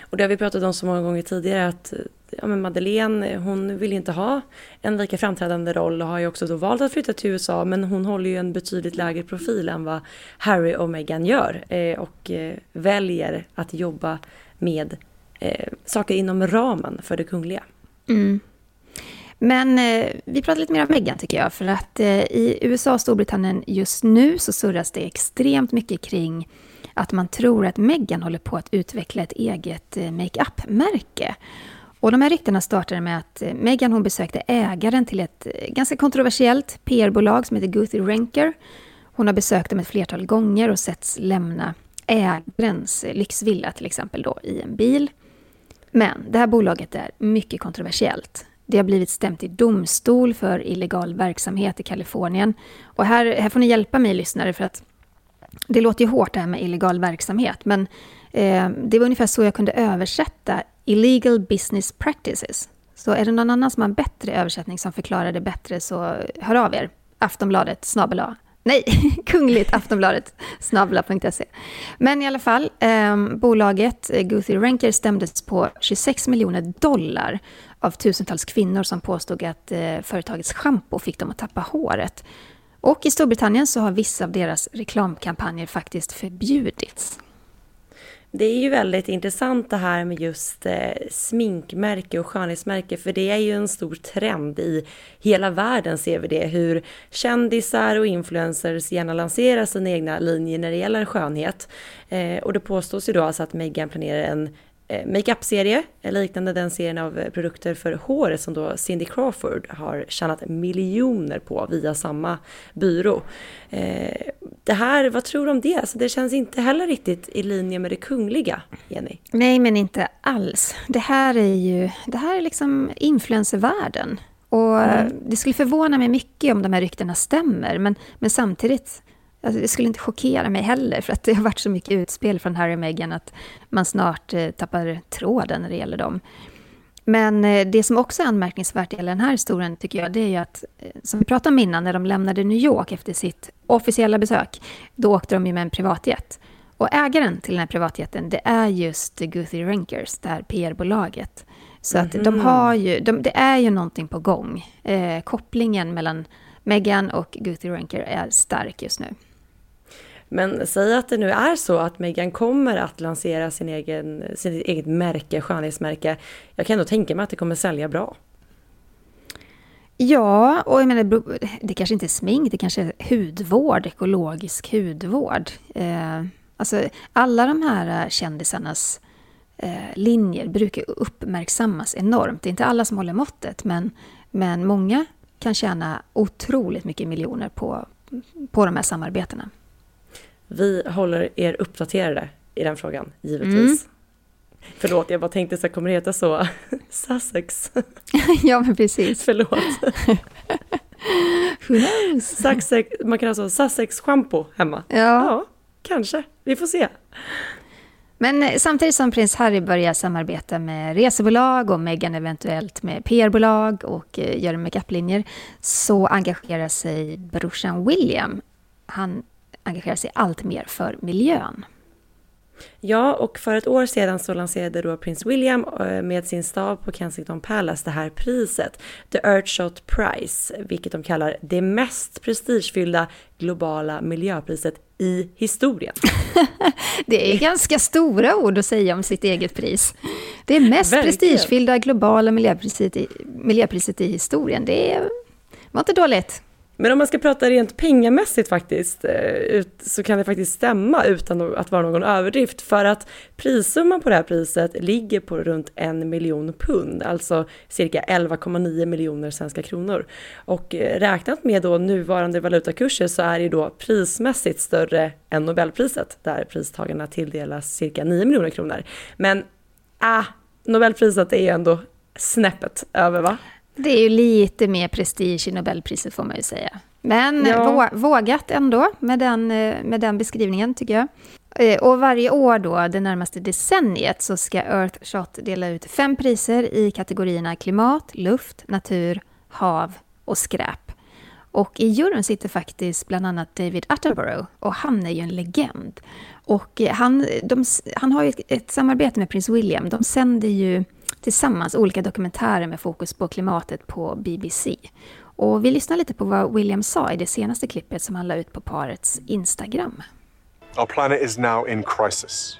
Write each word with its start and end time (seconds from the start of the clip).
Och 0.00 0.16
det 0.16 0.24
har 0.24 0.28
vi 0.28 0.36
pratat 0.36 0.62
om 0.62 0.74
så 0.74 0.86
många 0.86 1.02
gånger 1.02 1.22
tidigare 1.22 1.68
att 1.68 1.92
ja, 2.30 2.46
men 2.46 2.60
Madeleine, 2.60 3.36
hon 3.36 3.78
vill 3.78 3.92
inte 3.92 4.12
ha 4.12 4.40
en 4.82 4.96
lika 4.96 5.18
framträdande 5.18 5.72
roll 5.72 6.02
och 6.02 6.08
har 6.08 6.18
ju 6.18 6.26
också 6.26 6.46
då 6.46 6.56
valt 6.56 6.82
att 6.82 6.92
flytta 6.92 7.12
till 7.12 7.30
USA 7.30 7.64
men 7.64 7.84
hon 7.84 8.04
håller 8.04 8.30
ju 8.30 8.36
en 8.36 8.52
betydligt 8.52 8.96
lägre 8.96 9.22
profil 9.22 9.68
än 9.68 9.84
vad 9.84 10.00
Harry 10.38 10.74
och 10.74 10.90
Meghan 10.90 11.26
gör 11.26 11.64
eh, 11.68 11.98
och 11.98 12.30
eh, 12.30 12.54
väljer 12.72 13.46
att 13.54 13.74
jobba 13.74 14.18
med 14.58 14.96
eh, 15.40 15.68
saker 15.84 16.14
inom 16.14 16.46
ramen 16.46 17.00
för 17.02 17.16
det 17.16 17.24
kungliga. 17.24 17.64
Mm. 18.08 18.40
Men 19.44 19.78
eh, 19.78 20.06
vi 20.24 20.42
pratar 20.42 20.60
lite 20.60 20.72
mer 20.72 20.80
om 20.80 20.86
Meghan 20.90 21.18
tycker 21.18 21.38
jag, 21.38 21.52
för 21.52 21.66
att 21.66 22.00
eh, 22.00 22.20
i 22.20 22.58
USA 22.60 22.92
och 22.92 23.00
Storbritannien 23.00 23.64
just 23.66 24.04
nu 24.04 24.38
så 24.38 24.52
surras 24.52 24.90
det 24.90 25.06
extremt 25.06 25.72
mycket 25.72 26.00
kring 26.00 26.48
att 26.94 27.12
man 27.12 27.28
tror 27.28 27.66
att 27.66 27.76
Meghan 27.76 28.22
håller 28.22 28.38
på 28.38 28.56
att 28.56 28.68
utveckla 28.70 29.22
ett 29.22 29.32
eget 29.32 29.96
eh, 29.96 30.10
makeup-märke. 30.10 31.34
Och 32.00 32.10
de 32.10 32.22
här 32.22 32.30
ryktena 32.30 32.60
startade 32.60 33.00
med 33.00 33.18
att 33.18 33.42
eh, 33.42 33.54
Meghan 33.54 33.92
hon 33.92 34.02
besökte 34.02 34.42
ägaren 34.46 35.06
till 35.06 35.20
ett 35.20 35.46
eh, 35.46 35.72
ganska 35.74 35.96
kontroversiellt 35.96 36.80
PR-bolag 36.84 37.46
som 37.46 37.56
heter 37.56 37.68
Guthrie 37.68 38.02
Renker. 38.02 38.52
Hon 39.02 39.26
har 39.26 39.34
besökt 39.34 39.70
dem 39.70 39.78
ett 39.78 39.88
flertal 39.88 40.26
gånger 40.26 40.68
och 40.68 40.78
setts 40.78 41.18
lämna 41.20 41.74
ägarens 42.06 43.04
eh, 43.04 43.14
lyxvilla 43.14 43.72
till 43.72 43.86
exempel 43.86 44.22
då 44.22 44.38
i 44.42 44.60
en 44.60 44.76
bil. 44.76 45.10
Men 45.90 46.26
det 46.30 46.38
här 46.38 46.46
bolaget 46.46 46.94
är 46.94 47.10
mycket 47.18 47.60
kontroversiellt. 47.60 48.46
Det 48.72 48.78
har 48.78 48.84
blivit 48.84 49.10
stämt 49.10 49.42
i 49.42 49.48
domstol 49.48 50.34
för 50.34 50.66
illegal 50.66 51.14
verksamhet 51.14 51.80
i 51.80 51.82
Kalifornien. 51.82 52.54
Och 52.84 53.04
här, 53.04 53.26
här 53.26 53.48
får 53.48 53.60
ni 53.60 53.66
hjälpa 53.66 53.98
mig 53.98 54.14
lyssnare 54.14 54.52
för 54.52 54.64
att 54.64 54.82
det 55.66 55.80
låter 55.80 56.04
ju 56.04 56.10
hårt 56.10 56.34
det 56.34 56.40
här 56.40 56.46
med 56.46 56.62
illegal 56.62 57.00
verksamhet, 57.00 57.64
men 57.64 57.86
eh, 58.30 58.68
det 58.68 58.98
var 58.98 59.04
ungefär 59.04 59.26
så 59.26 59.42
jag 59.42 59.54
kunde 59.54 59.72
översätta 59.72 60.62
illegal 60.84 61.40
business 61.40 61.92
practices. 61.92 62.68
Så 62.94 63.10
är 63.10 63.24
det 63.24 63.32
någon 63.32 63.50
annan 63.50 63.70
som 63.70 63.80
har 63.80 63.88
en 63.88 63.94
bättre 63.94 64.32
översättning 64.32 64.78
som 64.78 64.92
förklarar 64.92 65.32
det 65.32 65.40
bättre 65.40 65.80
så 65.80 66.16
hör 66.40 66.54
av 66.54 66.74
er. 66.74 66.90
Aftonbladet 67.18 67.84
snabel 67.84 68.22
Nej, 68.64 68.84
kungligt 69.26 69.74
Aftonbladet 69.74 70.34
snabla.se. 70.60 71.44
Men 71.98 72.22
i 72.22 72.26
alla 72.26 72.38
fall, 72.38 72.70
eh, 72.80 73.16
bolaget 73.16 74.10
eh, 74.10 74.22
Guthrie 74.22 74.60
Renker 74.60 74.92
stämdes 74.92 75.42
på 75.42 75.68
26 75.80 76.28
miljoner 76.28 76.72
dollar 76.78 77.38
av 77.82 77.90
tusentals 77.90 78.44
kvinnor 78.44 78.82
som 78.82 79.00
påstod 79.00 79.42
att 79.42 79.72
eh, 79.72 80.00
företagets 80.02 80.52
schampo 80.52 80.98
fick 80.98 81.18
dem 81.18 81.30
att 81.30 81.38
tappa 81.38 81.60
håret. 81.60 82.24
Och 82.80 83.06
i 83.06 83.10
Storbritannien 83.10 83.66
så 83.66 83.80
har 83.80 83.90
vissa 83.90 84.24
av 84.24 84.32
deras 84.32 84.68
reklamkampanjer 84.72 85.66
faktiskt 85.66 86.12
förbjudits. 86.12 87.18
Det 88.34 88.44
är 88.44 88.58
ju 88.58 88.68
väldigt 88.68 89.08
intressant 89.08 89.70
det 89.70 89.76
här 89.76 90.04
med 90.04 90.20
just 90.20 90.66
eh, 90.66 90.92
sminkmärke 91.10 92.18
och 92.18 92.26
skönhetsmärke 92.26 92.96
för 92.96 93.12
det 93.12 93.30
är 93.30 93.36
ju 93.36 93.52
en 93.52 93.68
stor 93.68 93.94
trend 93.94 94.58
i 94.58 94.86
hela 95.20 95.50
världen 95.50 95.98
ser 95.98 96.18
vi 96.18 96.28
det 96.28 96.46
hur 96.46 96.82
kändisar 97.10 97.98
och 97.98 98.06
influencers 98.06 98.92
gärna 98.92 99.14
lanserar 99.14 99.64
sina 99.64 99.90
egna 99.90 100.18
linjer 100.18 100.58
när 100.58 100.70
det 100.70 100.76
gäller 100.76 101.04
skönhet. 101.04 101.68
Eh, 102.08 102.38
och 102.38 102.52
det 102.52 102.60
påstås 102.60 103.08
ju 103.08 103.12
då 103.12 103.22
alltså 103.22 103.42
att 103.42 103.52
Meghan 103.52 103.88
planerar 103.88 104.22
en 104.22 104.56
makeup-serie, 105.06 105.82
liknande 106.02 106.52
den 106.52 106.70
serien 106.70 106.98
av 106.98 107.18
eh, 107.18 107.30
produkter 107.30 107.74
för 107.74 107.92
håret 107.92 108.40
som 108.40 108.54
då 108.54 108.76
Cindy 108.76 109.04
Crawford 109.04 109.66
har 109.68 110.04
tjänat 110.08 110.48
miljoner 110.48 111.38
på 111.38 111.66
via 111.70 111.94
samma 111.94 112.38
byrå. 112.74 113.22
Eh, 113.70 114.16
det 114.64 114.72
här, 114.72 115.10
vad 115.10 115.24
tror 115.24 115.46
du 115.46 115.50
om 115.50 115.60
det? 115.60 115.76
Alltså 115.76 115.98
det 115.98 116.08
känns 116.08 116.32
inte 116.32 116.60
heller 116.60 116.86
riktigt 116.86 117.28
i 117.32 117.42
linje 117.42 117.78
med 117.78 117.90
det 117.90 117.96
kungliga, 117.96 118.62
Jenny. 118.88 119.18
Nej, 119.32 119.58
men 119.58 119.76
inte 119.76 120.08
alls. 120.20 120.74
Det 120.88 120.98
här 120.98 121.36
är 121.36 121.54
ju 121.54 121.90
det 122.06 122.18
här 122.18 122.38
är 122.38 122.42
liksom 122.42 122.90
influencervärlden. 122.96 124.20
Och 124.48 124.80
mm. 124.80 125.12
det 125.28 125.36
skulle 125.36 125.54
förvåna 125.54 125.98
mig 125.98 126.08
mycket 126.08 126.52
om 126.52 126.62
de 126.62 126.72
här 126.72 126.80
ryktena 126.80 127.14
stämmer, 127.14 127.78
men, 127.78 127.94
men 128.18 128.30
samtidigt 128.30 129.02
Alltså, 129.42 129.60
det 129.60 129.68
skulle 129.68 129.88
inte 129.88 130.00
chockera 130.00 130.50
mig 130.50 130.62
heller, 130.62 131.00
för 131.00 131.12
att 131.12 131.22
det 131.22 131.34
har 131.34 131.42
varit 131.42 131.58
så 131.58 131.70
mycket 131.70 131.92
utspel 131.92 132.40
från 132.40 132.56
Harry 132.56 132.74
och 132.74 132.78
Meghan 132.78 133.12
att 133.12 133.32
man 133.68 133.84
snart 133.84 134.34
eh, 134.34 134.50
tappar 134.50 135.00
tråden 135.10 135.62
när 135.62 135.68
det 135.68 135.76
gäller 135.76 135.96
dem. 135.96 136.20
Men 137.04 137.44
eh, 137.44 137.66
det 137.66 137.82
som 137.82 137.98
också 137.98 138.22
är 138.22 138.26
anmärkningsvärt 138.26 138.92
i 138.92 138.96
den 138.96 139.20
här 139.20 139.30
historien 139.30 139.76
tycker 139.76 139.98
jag, 139.98 140.12
det 140.12 140.20
är 140.20 140.28
ju 140.28 140.36
att, 140.36 140.64
eh, 140.78 140.90
som 141.02 141.18
vi 141.18 141.24
pratade 141.24 141.54
om 141.54 141.58
innan, 141.58 141.84
när 141.84 141.92
de 141.92 142.06
lämnade 142.06 142.44
New 142.44 142.58
York 142.58 142.92
efter 142.92 143.12
sitt 143.12 143.50
officiella 143.66 144.18
besök, 144.18 144.62
då 144.94 145.14
åkte 145.14 145.34
de 145.34 145.46
ju 145.46 145.52
med 145.52 145.62
en 145.62 145.70
privatjet. 145.70 146.40
Och 146.76 146.94
ägaren 146.94 147.40
till 147.40 147.52
den 147.52 147.60
här 147.60 147.66
privatjeten, 147.66 148.28
det 148.28 148.40
är 148.44 148.66
just 148.66 149.18
Guthrie 149.18 149.66
Renkers, 149.66 150.18
det 150.18 150.28
här 150.28 150.42
PR-bolaget. 150.42 151.46
Så 151.80 151.98
mm 151.98 152.10
-hmm. 152.10 152.18
att 152.18 152.24
de 152.24 152.34
mhm. 152.34 152.44
har 152.44 152.74
ju, 152.74 153.00
de, 153.00 153.22
det 153.22 153.36
är 153.36 153.58
ju 153.58 153.70
någonting 153.70 154.08
på 154.08 154.18
gång. 154.18 154.64
Eh, 154.82 155.22
kopplingen 155.22 155.94
mellan 155.94 156.24
Meghan 156.62 157.10
och 157.10 157.36
Guthrie 157.40 157.72
Renker 157.72 158.00
är 158.00 158.30
stark 158.30 158.82
just 158.82 159.00
nu. 159.00 159.06
Men 160.32 160.66
säg 160.66 160.94
att 160.94 161.08
det 161.08 161.16
nu 161.18 161.30
är 161.30 161.56
så 161.56 161.78
att 161.78 161.98
Meghan 161.98 162.30
kommer 162.30 162.76
att 162.76 163.00
lansera 163.00 163.50
sin 163.50 163.68
egen, 163.68 164.24
sin 164.36 164.52
eget 164.52 164.86
märke, 164.86 165.40
skönhetsmärke. 165.40 166.16
Jag 166.54 166.66
kan 166.66 166.74
ändå 166.74 166.84
tänka 166.84 167.14
mig 167.14 167.24
att 167.24 167.30
det 167.30 167.36
kommer 167.36 167.54
sälja 167.54 167.88
bra. 167.88 168.16
Ja, 169.96 170.62
och 170.62 170.80
jag 170.80 170.88
menar, 170.88 171.22
det 171.62 171.74
kanske 171.74 171.92
inte 171.92 172.06
är 172.06 172.08
smink, 172.08 172.50
det 172.50 172.58
kanske 172.58 172.82
är 172.82 172.92
hudvård, 173.10 173.86
ekologisk 173.86 174.72
hudvård. 174.72 175.50
Eh, 175.74 176.24
alltså, 176.56 176.82
alla 177.12 177.46
de 177.46 177.62
här 177.62 178.04
eh, 178.04 178.08
kändisarnas 178.08 179.00
eh, 179.56 179.72
linjer 179.94 180.48
brukar 180.48 180.84
uppmärksammas 180.90 181.94
enormt. 181.94 182.42
Det 182.42 182.48
är 182.48 182.50
inte 182.50 182.64
alla 182.64 182.84
som 182.84 182.96
håller 182.96 183.12
måttet, 183.12 183.64
men, 183.64 183.90
men 184.30 184.66
många 184.66 185.04
kan 185.38 185.54
tjäna 185.54 186.02
otroligt 186.12 186.84
mycket 186.84 187.08
miljoner 187.08 187.48
på, 187.48 187.86
på 188.50 188.66
de 188.66 188.76
här 188.76 188.82
samarbetena. 188.82 189.50
Vi 190.54 190.82
håller 190.86 191.28
er 191.36 191.56
uppdaterade 191.58 192.28
i 192.54 192.64
den 192.64 192.76
frågan, 192.76 193.12
givetvis. 193.20 193.84
Mm. 193.84 193.92
Förlåt, 194.78 195.10
jag 195.10 195.20
bara 195.20 195.28
tänkte 195.28 195.56
så 195.56 195.68
kommer 195.68 195.88
det 195.88 195.94
heta 195.94 196.12
så? 196.12 196.46
Sussex? 196.90 197.72
ja, 198.42 198.60
men 198.60 198.76
precis. 198.76 199.22
Förlåt. 199.22 199.50
Who 201.68 201.78
knows? 201.78 202.26
Sussex, 202.26 202.88
man 203.04 203.18
kan 203.18 203.28
ha 203.28 203.34
så 203.34 203.50
Sussex 203.50 204.00
schampo 204.00 204.46
hemma. 204.56 204.84
Ja. 204.88 204.96
ja, 204.96 205.46
kanske. 205.82 206.22
Vi 206.44 206.56
får 206.56 206.66
se. 206.66 206.88
Men 208.18 208.42
eh, 208.42 208.56
samtidigt 208.58 208.94
som 208.94 209.10
prins 209.10 209.34
Harry 209.34 209.60
börjar 209.60 209.92
samarbeta 209.92 210.58
med 210.58 210.96
resebolag 210.96 211.70
och 211.70 211.80
Meghan 211.80 212.14
eventuellt 212.14 212.82
med 212.82 213.04
PR-bolag 213.04 213.84
och 213.84 214.18
eh, 214.18 214.42
gör 214.44 214.56
makeup-linjer 214.56 215.24
så 215.60 216.06
engagerar 216.06 216.68
sig 216.68 217.16
brorsan 217.16 217.86
William. 217.86 218.40
Han 218.86 219.22
engagerar 219.62 219.96
sig 219.96 220.10
allt 220.14 220.44
mer 220.44 220.64
för 220.68 220.98
miljön. 221.00 221.64
Ja, 222.80 223.14
och 223.14 223.38
för 223.38 223.54
ett 223.54 223.66
år 223.66 223.86
sedan 223.86 224.18
så 224.18 224.34
lanserade 224.34 224.82
då 224.82 224.96
prins 224.96 225.26
William 225.26 225.64
eh, 225.80 226.02
med 226.02 226.26
sin 226.26 226.44
stab 226.44 226.84
på 226.84 226.92
Kensington 226.92 227.40
Palace 227.40 227.82
det 227.84 227.90
här 227.90 228.10
priset, 228.10 228.82
The 229.10 229.18
Earthshot 229.18 229.86
Prize, 229.86 230.54
vilket 230.68 230.92
de 230.92 231.02
kallar 231.02 231.36
det 231.40 231.60
mest 231.60 232.22
prestigefyllda 232.22 233.06
globala 233.38 234.00
miljöpriset 234.00 234.74
i 234.98 235.28
historien. 235.36 235.94
det 237.06 237.32
är 237.34 237.38
ganska 237.38 237.78
stora 237.78 238.36
ord 238.36 238.58
att 238.58 238.66
säga 238.66 238.94
om 238.94 239.02
sitt 239.02 239.24
eget 239.24 239.54
pris. 239.54 239.94
Det 240.44 240.56
är 240.56 240.60
mest 240.60 240.92
Verkligen. 240.92 241.04
prestigefyllda 241.18 241.78
globala 241.78 242.30
miljöpriset 242.30 242.96
i, 242.96 243.08
miljöpriset 243.26 244.00
i 244.00 244.06
historien. 244.06 244.64
Det 244.64 245.00
var 245.70 245.80
inte 245.80 245.92
dåligt. 245.92 246.42
Men 246.82 246.92
om 246.92 246.98
man 246.98 247.06
ska 247.06 247.18
prata 247.18 247.50
rent 247.50 247.76
pengamässigt 247.76 248.48
faktiskt, 248.48 249.04
eh, 249.04 249.62
så 249.82 250.02
kan 250.02 250.18
det 250.18 250.24
faktiskt 250.24 250.52
stämma 250.52 251.04
utan 251.04 251.56
att 251.56 251.70
vara 251.70 251.82
någon 251.82 252.02
överdrift. 252.02 252.62
För 252.62 252.84
att 252.84 253.08
prissumman 253.36 254.00
på 254.00 254.08
det 254.08 254.14
här 254.14 254.22
priset 254.22 254.82
ligger 254.82 255.20
på 255.20 255.36
runt 255.38 255.72
en 255.74 256.10
miljon 256.10 256.52
pund, 256.52 257.02
alltså 257.02 257.48
cirka 257.68 258.00
11,9 258.00 258.86
miljoner 258.86 259.30
svenska 259.30 259.62
kronor. 259.62 260.06
Och 260.34 260.74
eh, 260.74 261.00
räknat 261.00 261.44
med 261.44 261.62
då 261.62 261.78
nuvarande 261.78 262.40
valutakurser 262.40 263.06
så 263.06 263.22
är 263.22 263.38
det 263.38 263.48
då 263.48 263.70
prismässigt 263.70 264.60
större 264.60 265.12
än 265.30 265.44
Nobelpriset, 265.44 266.18
där 266.22 266.44
pristagarna 266.44 267.06
tilldelas 267.06 267.74
cirka 267.74 268.04
9 268.04 268.24
miljoner 268.24 268.50
kronor. 268.50 268.82
Men 269.16 269.44
ah, 269.98 270.24
Nobelpriset 270.64 271.32
är 271.32 271.42
ju 271.42 271.48
ändå 271.48 271.78
snäppet 272.16 272.84
över 272.92 273.20
va? 273.20 273.38
Det 273.74 273.90
är 273.90 274.02
ju 274.02 274.08
lite 274.08 274.68
mer 274.68 274.88
prestige 274.88 275.48
i 275.48 275.52
Nobelpriset 275.52 276.14
får 276.14 276.24
man 276.24 276.36
ju 276.36 276.42
säga. 276.42 276.80
Men 277.00 277.46
Ja. 277.46 277.64
vå- 277.64 277.96
vågat 277.96 278.50
ändå 278.50 278.90
med 278.98 279.18
den, 279.18 279.50
eh, 279.50 279.74
med 279.84 280.00
den 280.00 280.18
beskrivningen 280.18 280.74
tycker 280.74 280.94
jag. 280.94 281.08
Eh, 281.56 281.78
Och 281.82 281.98
varje 282.00 282.30
år 282.30 282.58
då, 282.58 282.88
det 282.88 283.00
närmaste 283.00 283.40
decenniet, 283.40 284.22
så 284.22 284.36
ska 284.36 284.58
Earthshot 284.58 285.38
dela 285.42 285.68
ut 285.68 285.84
fem 285.84 286.16
priser 286.16 286.74
i 286.74 286.90
kategorierna 286.90 287.56
klimat, 287.56 288.10
luft, 288.14 288.64
natur, 288.68 289.20
hav 289.48 289.92
och 290.24 290.38
skräp. 290.38 290.92
Och 291.50 291.80
i 291.80 291.86
juryn 291.86 292.24
sitter 292.24 292.48
faktiskt 292.48 293.06
bland 293.08 293.26
annat 293.26 293.56
David 293.56 293.84
Attenborough 293.88 294.44
och 294.58 294.74
han 294.74 295.06
är 295.06 295.10
ju 295.10 295.20
en 295.20 295.28
legend. 295.36 296.00
Och 296.44 296.80
eh, 296.80 296.92
han, 296.94 297.26
de, 297.42 297.64
han 297.96 298.12
har 298.12 298.22
ju 298.22 298.32
ett 298.48 298.70
samarbete 298.70 299.20
med 299.20 299.28
prins 299.28 299.48
William. 299.48 299.88
De 299.88 300.04
sänder 300.04 300.48
ju 300.48 300.84
tillsammans 301.22 301.74
olika 301.74 302.02
dokumentärer 302.02 302.66
med 302.66 302.80
fokus 302.80 303.14
på 303.14 303.28
klimatet 303.28 303.86
på 303.86 304.14
BBC. 304.14 304.76
Och 305.36 305.64
vi 305.64 305.70
lyssnar 305.70 305.96
lite 305.96 306.14
på 306.14 306.24
vad 306.24 306.54
William 306.54 306.82
sa 306.82 307.12
i 307.12 307.16
det 307.16 307.26
senaste 307.26 307.66
klippet 307.66 308.02
som 308.02 308.14
han 308.14 308.28
la 308.28 308.36
ut 308.36 308.52
på 308.52 308.60
parets 308.60 309.20
Instagram. 309.26 310.02
Our 310.76 310.86
planet 310.86 311.22
is 311.22 311.38
now 311.38 311.68
in 311.68 311.82
crisis. 311.82 312.58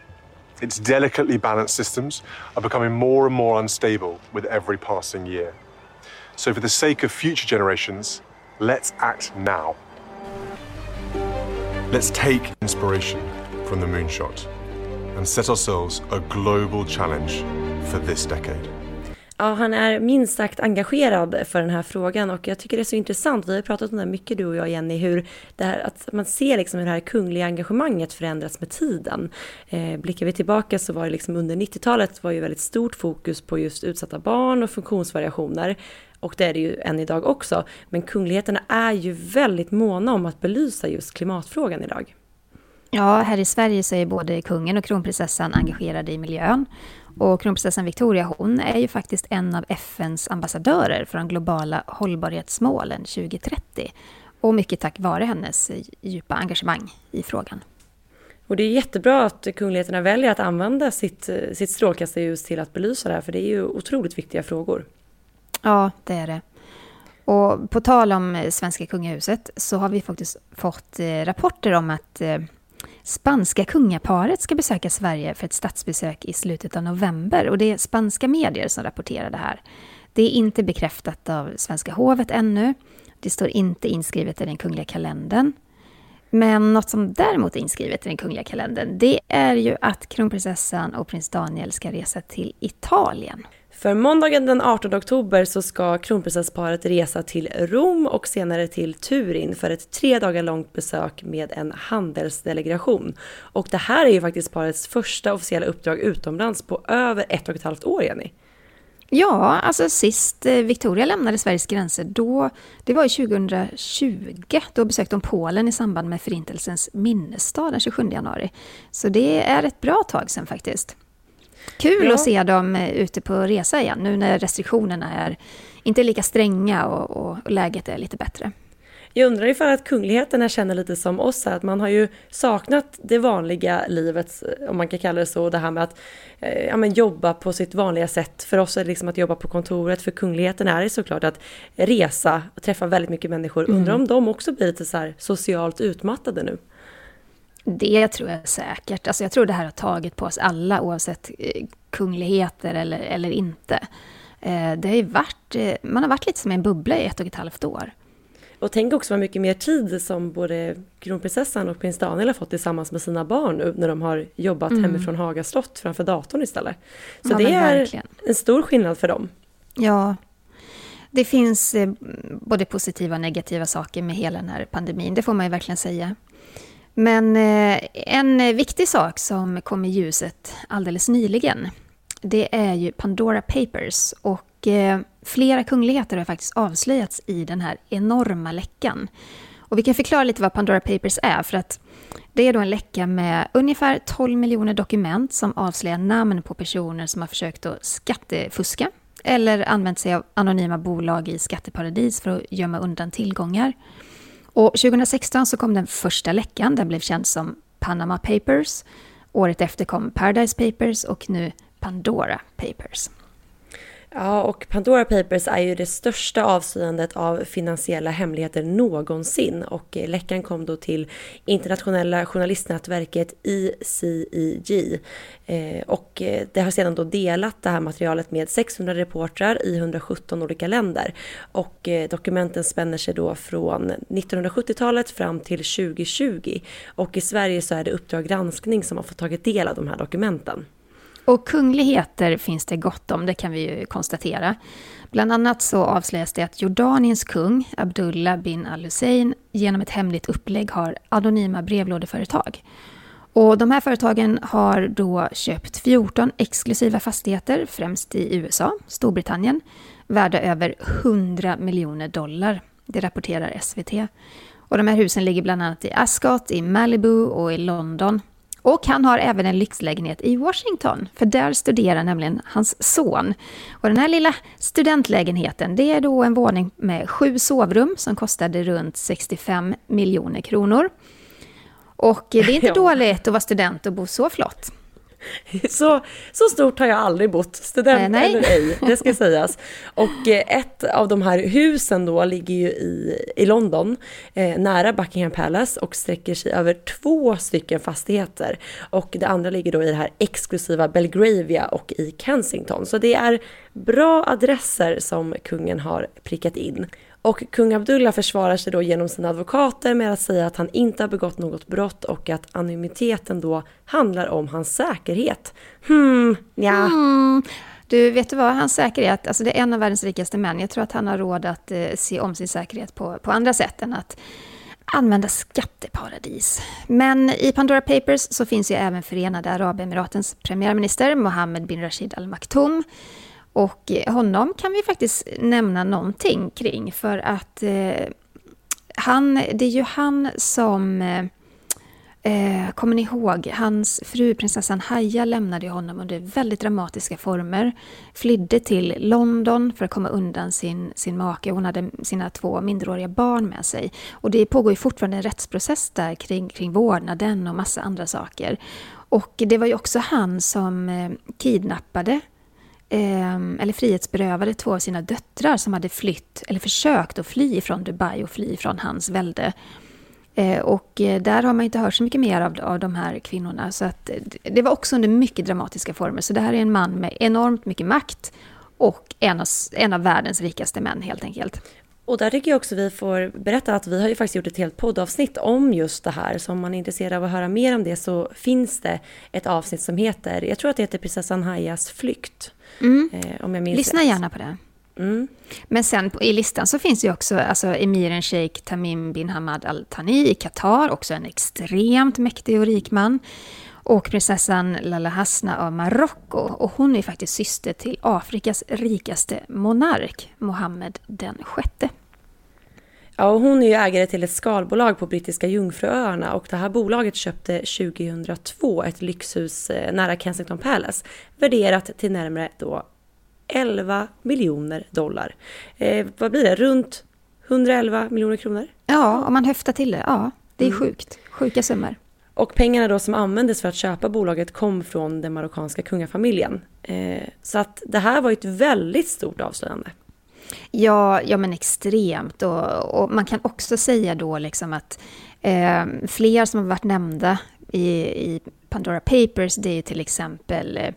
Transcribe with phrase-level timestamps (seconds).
[0.61, 2.23] Its delicately balanced systems
[2.55, 5.53] are becoming more and more unstable with every passing year.
[6.37, 8.23] So, for the sake of future generations,
[8.59, 9.75] let's act now.
[11.93, 13.21] Let's take inspiration
[13.67, 14.47] from the moonshot
[15.17, 17.45] and set ourselves a global challenge
[17.91, 18.83] for this decade.
[19.43, 22.85] Ja, han är minst sagt engagerad för den här frågan och jag tycker det är
[22.85, 23.49] så intressant.
[23.49, 26.25] Vi har pratat om det mycket du och jag Jenny, hur det här, att man
[26.25, 29.31] ser liksom hur det här kungliga engagemanget förändras med tiden.
[29.69, 33.41] Eh, blickar vi tillbaka så var det liksom under 90-talet var ju väldigt stort fokus
[33.41, 35.77] på just utsatta barn och funktionsvariationer.
[36.21, 37.65] Och det är det ju än idag också.
[37.89, 42.15] Men kungligheterna är ju väldigt måna om att belysa just klimatfrågan idag.
[42.95, 46.67] Ja, här i Sverige så är både kungen och kronprinsessan engagerade i miljön.
[47.19, 53.01] Och kronprinsessan Victoria, hon är ju faktiskt en av FNs ambassadörer för de globala hållbarhetsmålen
[53.01, 53.93] 2030.
[54.41, 55.71] Och mycket tack vare hennes
[56.01, 57.65] djupa engagemang i frågan.
[58.47, 63.09] Och det är jättebra att kungligheterna väljer att använda sitt, sitt strålkastarljus till att belysa
[63.09, 64.85] det här, för det är ju otroligt viktiga frågor.
[65.63, 66.41] Ja, det är det.
[67.25, 72.21] Och på tal om svenska kungahuset så har vi faktiskt fått eh, rapporter om att
[72.21, 72.39] eh,
[73.03, 77.49] spanska kungaparet ska besöka Sverige för ett statsbesök i slutet av november.
[77.49, 79.61] Och det är spanska medier som rapporterar det här.
[80.13, 82.75] Det är inte bekräftat av svenska hovet ännu.
[83.21, 85.53] Det står inte inskrivet i den kungliga kalendern.
[86.31, 90.95] Men något som däremot är inskrivet i den kungliga kalendern, det är ju att kronprinsessan
[90.95, 93.47] och prins Daniel ska resa till Italien.
[93.83, 99.55] För måndagen den 18 oktober så ska kronprinsessparet resa till Rom och senare till Turin
[99.55, 103.15] för ett tre dagar långt besök med en handelsdelegation.
[103.39, 107.55] Och det här är ju faktiskt parets första officiella uppdrag utomlands på över ett och
[107.55, 108.33] ett halvt år, Jenny.
[109.09, 112.51] Ja, alltså sist eh, Victoria lämnade Sveriges gränser, då,
[112.85, 114.61] det var ju 2020.
[114.73, 118.53] Då besökte hon Polen i samband med Förintelsens minnesdag den 27 januari.
[118.91, 120.97] Så det är ett bra tag sedan faktiskt.
[121.77, 122.15] Kul Ja.
[122.15, 125.37] att se dem eh, ute på resa igen, nu när restriktionerna är
[125.83, 128.53] inte lika stränga och, och, och läget är lite bättre.
[129.15, 132.99] Jag undrar ifall att kungligheterna känner lite som oss här, att man har ju saknat
[133.03, 135.99] det vanliga livet, om man kan kalla det så, det här med att
[136.41, 138.43] eh, ja, men jobba på sitt vanliga sätt.
[138.43, 141.41] För oss är det liksom att jobba på kontoret, för kungligheterna är det såklart att
[141.77, 143.71] resa och träffa väldigt mycket människor.
[143.71, 146.59] Undrar om de också blir lite så socialt utmattade nu?
[147.65, 149.07] Det tror jag säkert.
[149.07, 153.31] Alltså jag tror det här har tagit på oss alla oavsett eh, kungligheter eller, eller
[153.31, 153.75] inte.
[154.41, 157.27] Eh, Det har varit, eh, man har varit lite som en bubbla i ett och
[157.27, 157.91] ett halvt år.
[158.59, 162.51] Och tänk också vad mycket mer tid som både kronprinsessan och prins Daniel har fått
[162.51, 166.77] tillsammans med sina barn nu när de har jobbat hemifrån Haga slott framför datorn istället.
[167.23, 168.07] Så Ja, det är verkligen.
[168.27, 169.29] en stor skillnad för dem.
[169.75, 170.17] Ja,
[171.11, 171.75] det finns
[172.41, 175.77] både positiva och negativa saker med hela den här pandemin, det får man ju verkligen
[175.77, 176.17] säga.
[176.95, 181.69] Men eh, en eh, viktig sak som kom i ljuset alldeles nyligen,
[182.23, 184.15] det är ju Pandora Papers.
[184.23, 189.09] Och eh, flera kungligheter har faktiskt avslöjats i den här enorma läckan.
[189.59, 191.81] Och vi kan förklara lite vad Pandora Papers är, för att
[192.33, 197.07] det är då en läcka med ungefär 12 miljoner dokument som avslöjar namn på personer
[197.07, 198.91] som har försökt att skattefuska
[199.25, 203.73] eller använt sig av anonyma bolag i skatteparadis för att gömma undan tillgångar.
[204.55, 208.85] Och 2016 så kom den första läckan, den blev känd som Panama Papers.
[209.33, 213.11] Året efter kom Paradise Papers och nu Pandora Papers.
[214.15, 219.63] Ja, och Pandora Papers är ju det största avslöjandet av finansiella hemligheter någonsin.
[219.63, 221.07] Och eh, läckan kom då till
[221.45, 225.01] internationella journalistnätverket ICIG
[225.47, 229.77] eh, och eh, det har sedan då delat det här materialet med 600 reportrar i
[229.77, 231.15] 117 olika länder.
[231.53, 236.61] Och dokumenten spänner sig då från 1970-talet fram till 2020.
[236.87, 239.89] Och i Sverige så är det Uppdrag granskning som har fått tagit del av de
[239.89, 240.65] här dokumenten.
[241.25, 244.55] Och kungligheter finns det gott om, det kan vi ju konstatera.
[245.11, 250.71] Bland annat så avslöjas det att Jordaniens kung, Abdullah bin al-Hussein, genom ett hemligt upplägg
[250.71, 252.63] har anonyma brevlådeföretag.
[253.33, 259.61] Och de här företagen har då köpt 14 exklusiva fastigheter, främst i USA, Storbritannien,
[260.07, 262.61] värda över 100 miljoner dollar.
[262.87, 263.93] Det rapporterar SVT.
[264.57, 268.21] Och de här husen ligger bland annat i Ascot, i Malibu och i London.
[268.63, 273.35] Och han har även en lyxlägenhet i Washington, för där studerar nämligen hans son.
[273.73, 278.63] Och den här lilla studentlägenheten, det är då en våning med sju sovrum som kostade
[278.65, 280.89] runt 65 miljoner kronor.
[281.97, 282.75] Och det är inte Ja.
[282.75, 284.73] dåligt att vara student och bo så flott.
[285.71, 286.01] Så,
[286.33, 288.35] så stort har jag aldrig bott, student Eh, nej.
[288.35, 289.59] eller ej, det ska sägas.
[289.95, 293.97] Och eh, ett av de här husen då ligger ju i, i London,
[294.35, 298.59] eh, nära Buckingham Palace och sträcker sig över två stycken fastigheter.
[298.91, 302.87] Och det andra ligger då i det här exklusiva Belgravia och i Kensington.
[302.87, 303.39] Så det är
[303.73, 306.87] bra adresser som kungen har prickat in.
[307.23, 311.03] Och kung Abdullah försvarar sig då genom sina advokater med att säga att han inte
[311.03, 315.55] har begått något brott och att anonymiteten då handlar om hans säkerhet.
[315.87, 316.85] Hmm, ja.
[316.85, 317.43] Mm.
[317.87, 318.55] Du, vet du vad?
[318.55, 320.61] Hans säkerhet, alltså det är en av världens rikaste män.
[320.61, 323.53] Jag tror att han har råd att eh, se om sin säkerhet på, på andra
[323.53, 324.17] sätt än att
[324.85, 326.63] använda skatteparadis.
[326.87, 332.29] Men i Pandora Papers så finns ju även Förenade Arabemiratens premiärminister Mohammed bin Rashid Al
[332.29, 332.85] Maktoum.
[333.53, 338.07] Och honom kan vi faktiskt nämna någonting kring för att eh,
[338.97, 341.25] han, det är ju han som eh,
[342.23, 343.47] eh kommer ni ihåg?
[343.55, 347.73] Hans fru prinsessan Haya lämnade honom under väldigt dramatiska former.
[348.15, 351.51] Flydde till London för att komma undan sin, sin make.
[351.51, 353.93] Hon hade sina två minderåriga barn med sig.
[354.13, 358.59] Och det pågår ju fortfarande en rättsprocess där kring, kring vårdnaden och massa andra saker.
[359.09, 362.21] Och det var ju också han som eh, kidnappade
[362.95, 367.85] Ehm, eller frihetsberövade två av sina döttrar som hade flytt, eller försökt att fly från
[367.85, 369.53] Dubai och fly från hans välde.
[370.35, 373.19] Eh, och eh, där har man inte hört så mycket mer av, av de här
[373.19, 373.73] kvinnorna.
[373.73, 376.21] Så att, eh, det var också under mycket dramatiska former.
[376.21, 378.33] Så det här är en man med enormt mycket makt
[378.77, 381.63] och en av, en av världens rikaste män helt enkelt.
[382.13, 384.57] Och där tycker jag också vi får berätta att vi har ju faktiskt gjort ett
[384.57, 386.39] helt poddavsnitt om just det här.
[386.39, 389.01] Så om man är intresserad av att höra mer om det så finns det
[389.33, 392.53] ett avsnitt som heter, jag tror att det heter prinsessan Hayas flykt.
[393.13, 394.07] Eh, om jag minns Lyssna rätt.
[394.07, 394.57] gärna på det.
[394.97, 395.29] Mm.
[395.69, 399.65] Men sen på, i listan så finns ju också alltså, emiren Sheikh Tamim bin Hamad
[399.65, 403.19] Al Thani i Qatar, också en extremt mäktig och rik man.
[403.85, 406.39] Och prinsessan Lala Hasna av Marocko.
[406.39, 411.89] Och hon är faktiskt syster till Afrikas rikaste monark, Mohammed den sjätte.
[413.23, 416.69] Ja, och hon är ju ägare till ett skalbolag på brittiska Jungfruöarna och det här
[416.69, 421.05] bolaget köpte 2002 ett lyxhus eh, nära Kensington Palace
[421.37, 422.83] värderat till närmare då
[423.49, 425.35] 11 miljoner dollar.
[425.77, 426.55] Eh, vad blir det?
[426.55, 427.05] Runt
[427.47, 428.67] 111 miljoner kronor?
[428.87, 430.05] Ja, om man höftar till det.
[430.07, 431.19] Ja, det är sjukt.
[431.31, 431.95] Sjuka summor.
[432.35, 436.61] Och pengarna då som användes för att köpa bolaget kom från den marockanska kungafamiljen.
[436.83, 439.91] Eh, så att det här var ett väldigt stort avslöjande.
[440.71, 442.43] Ja, ja men extremt.
[442.43, 444.99] Och, och man kan också säga då liksom att
[445.41, 447.39] eh, fler som har varit nämnda
[447.73, 450.95] i, i Pandora Papers, det är till exempel eh,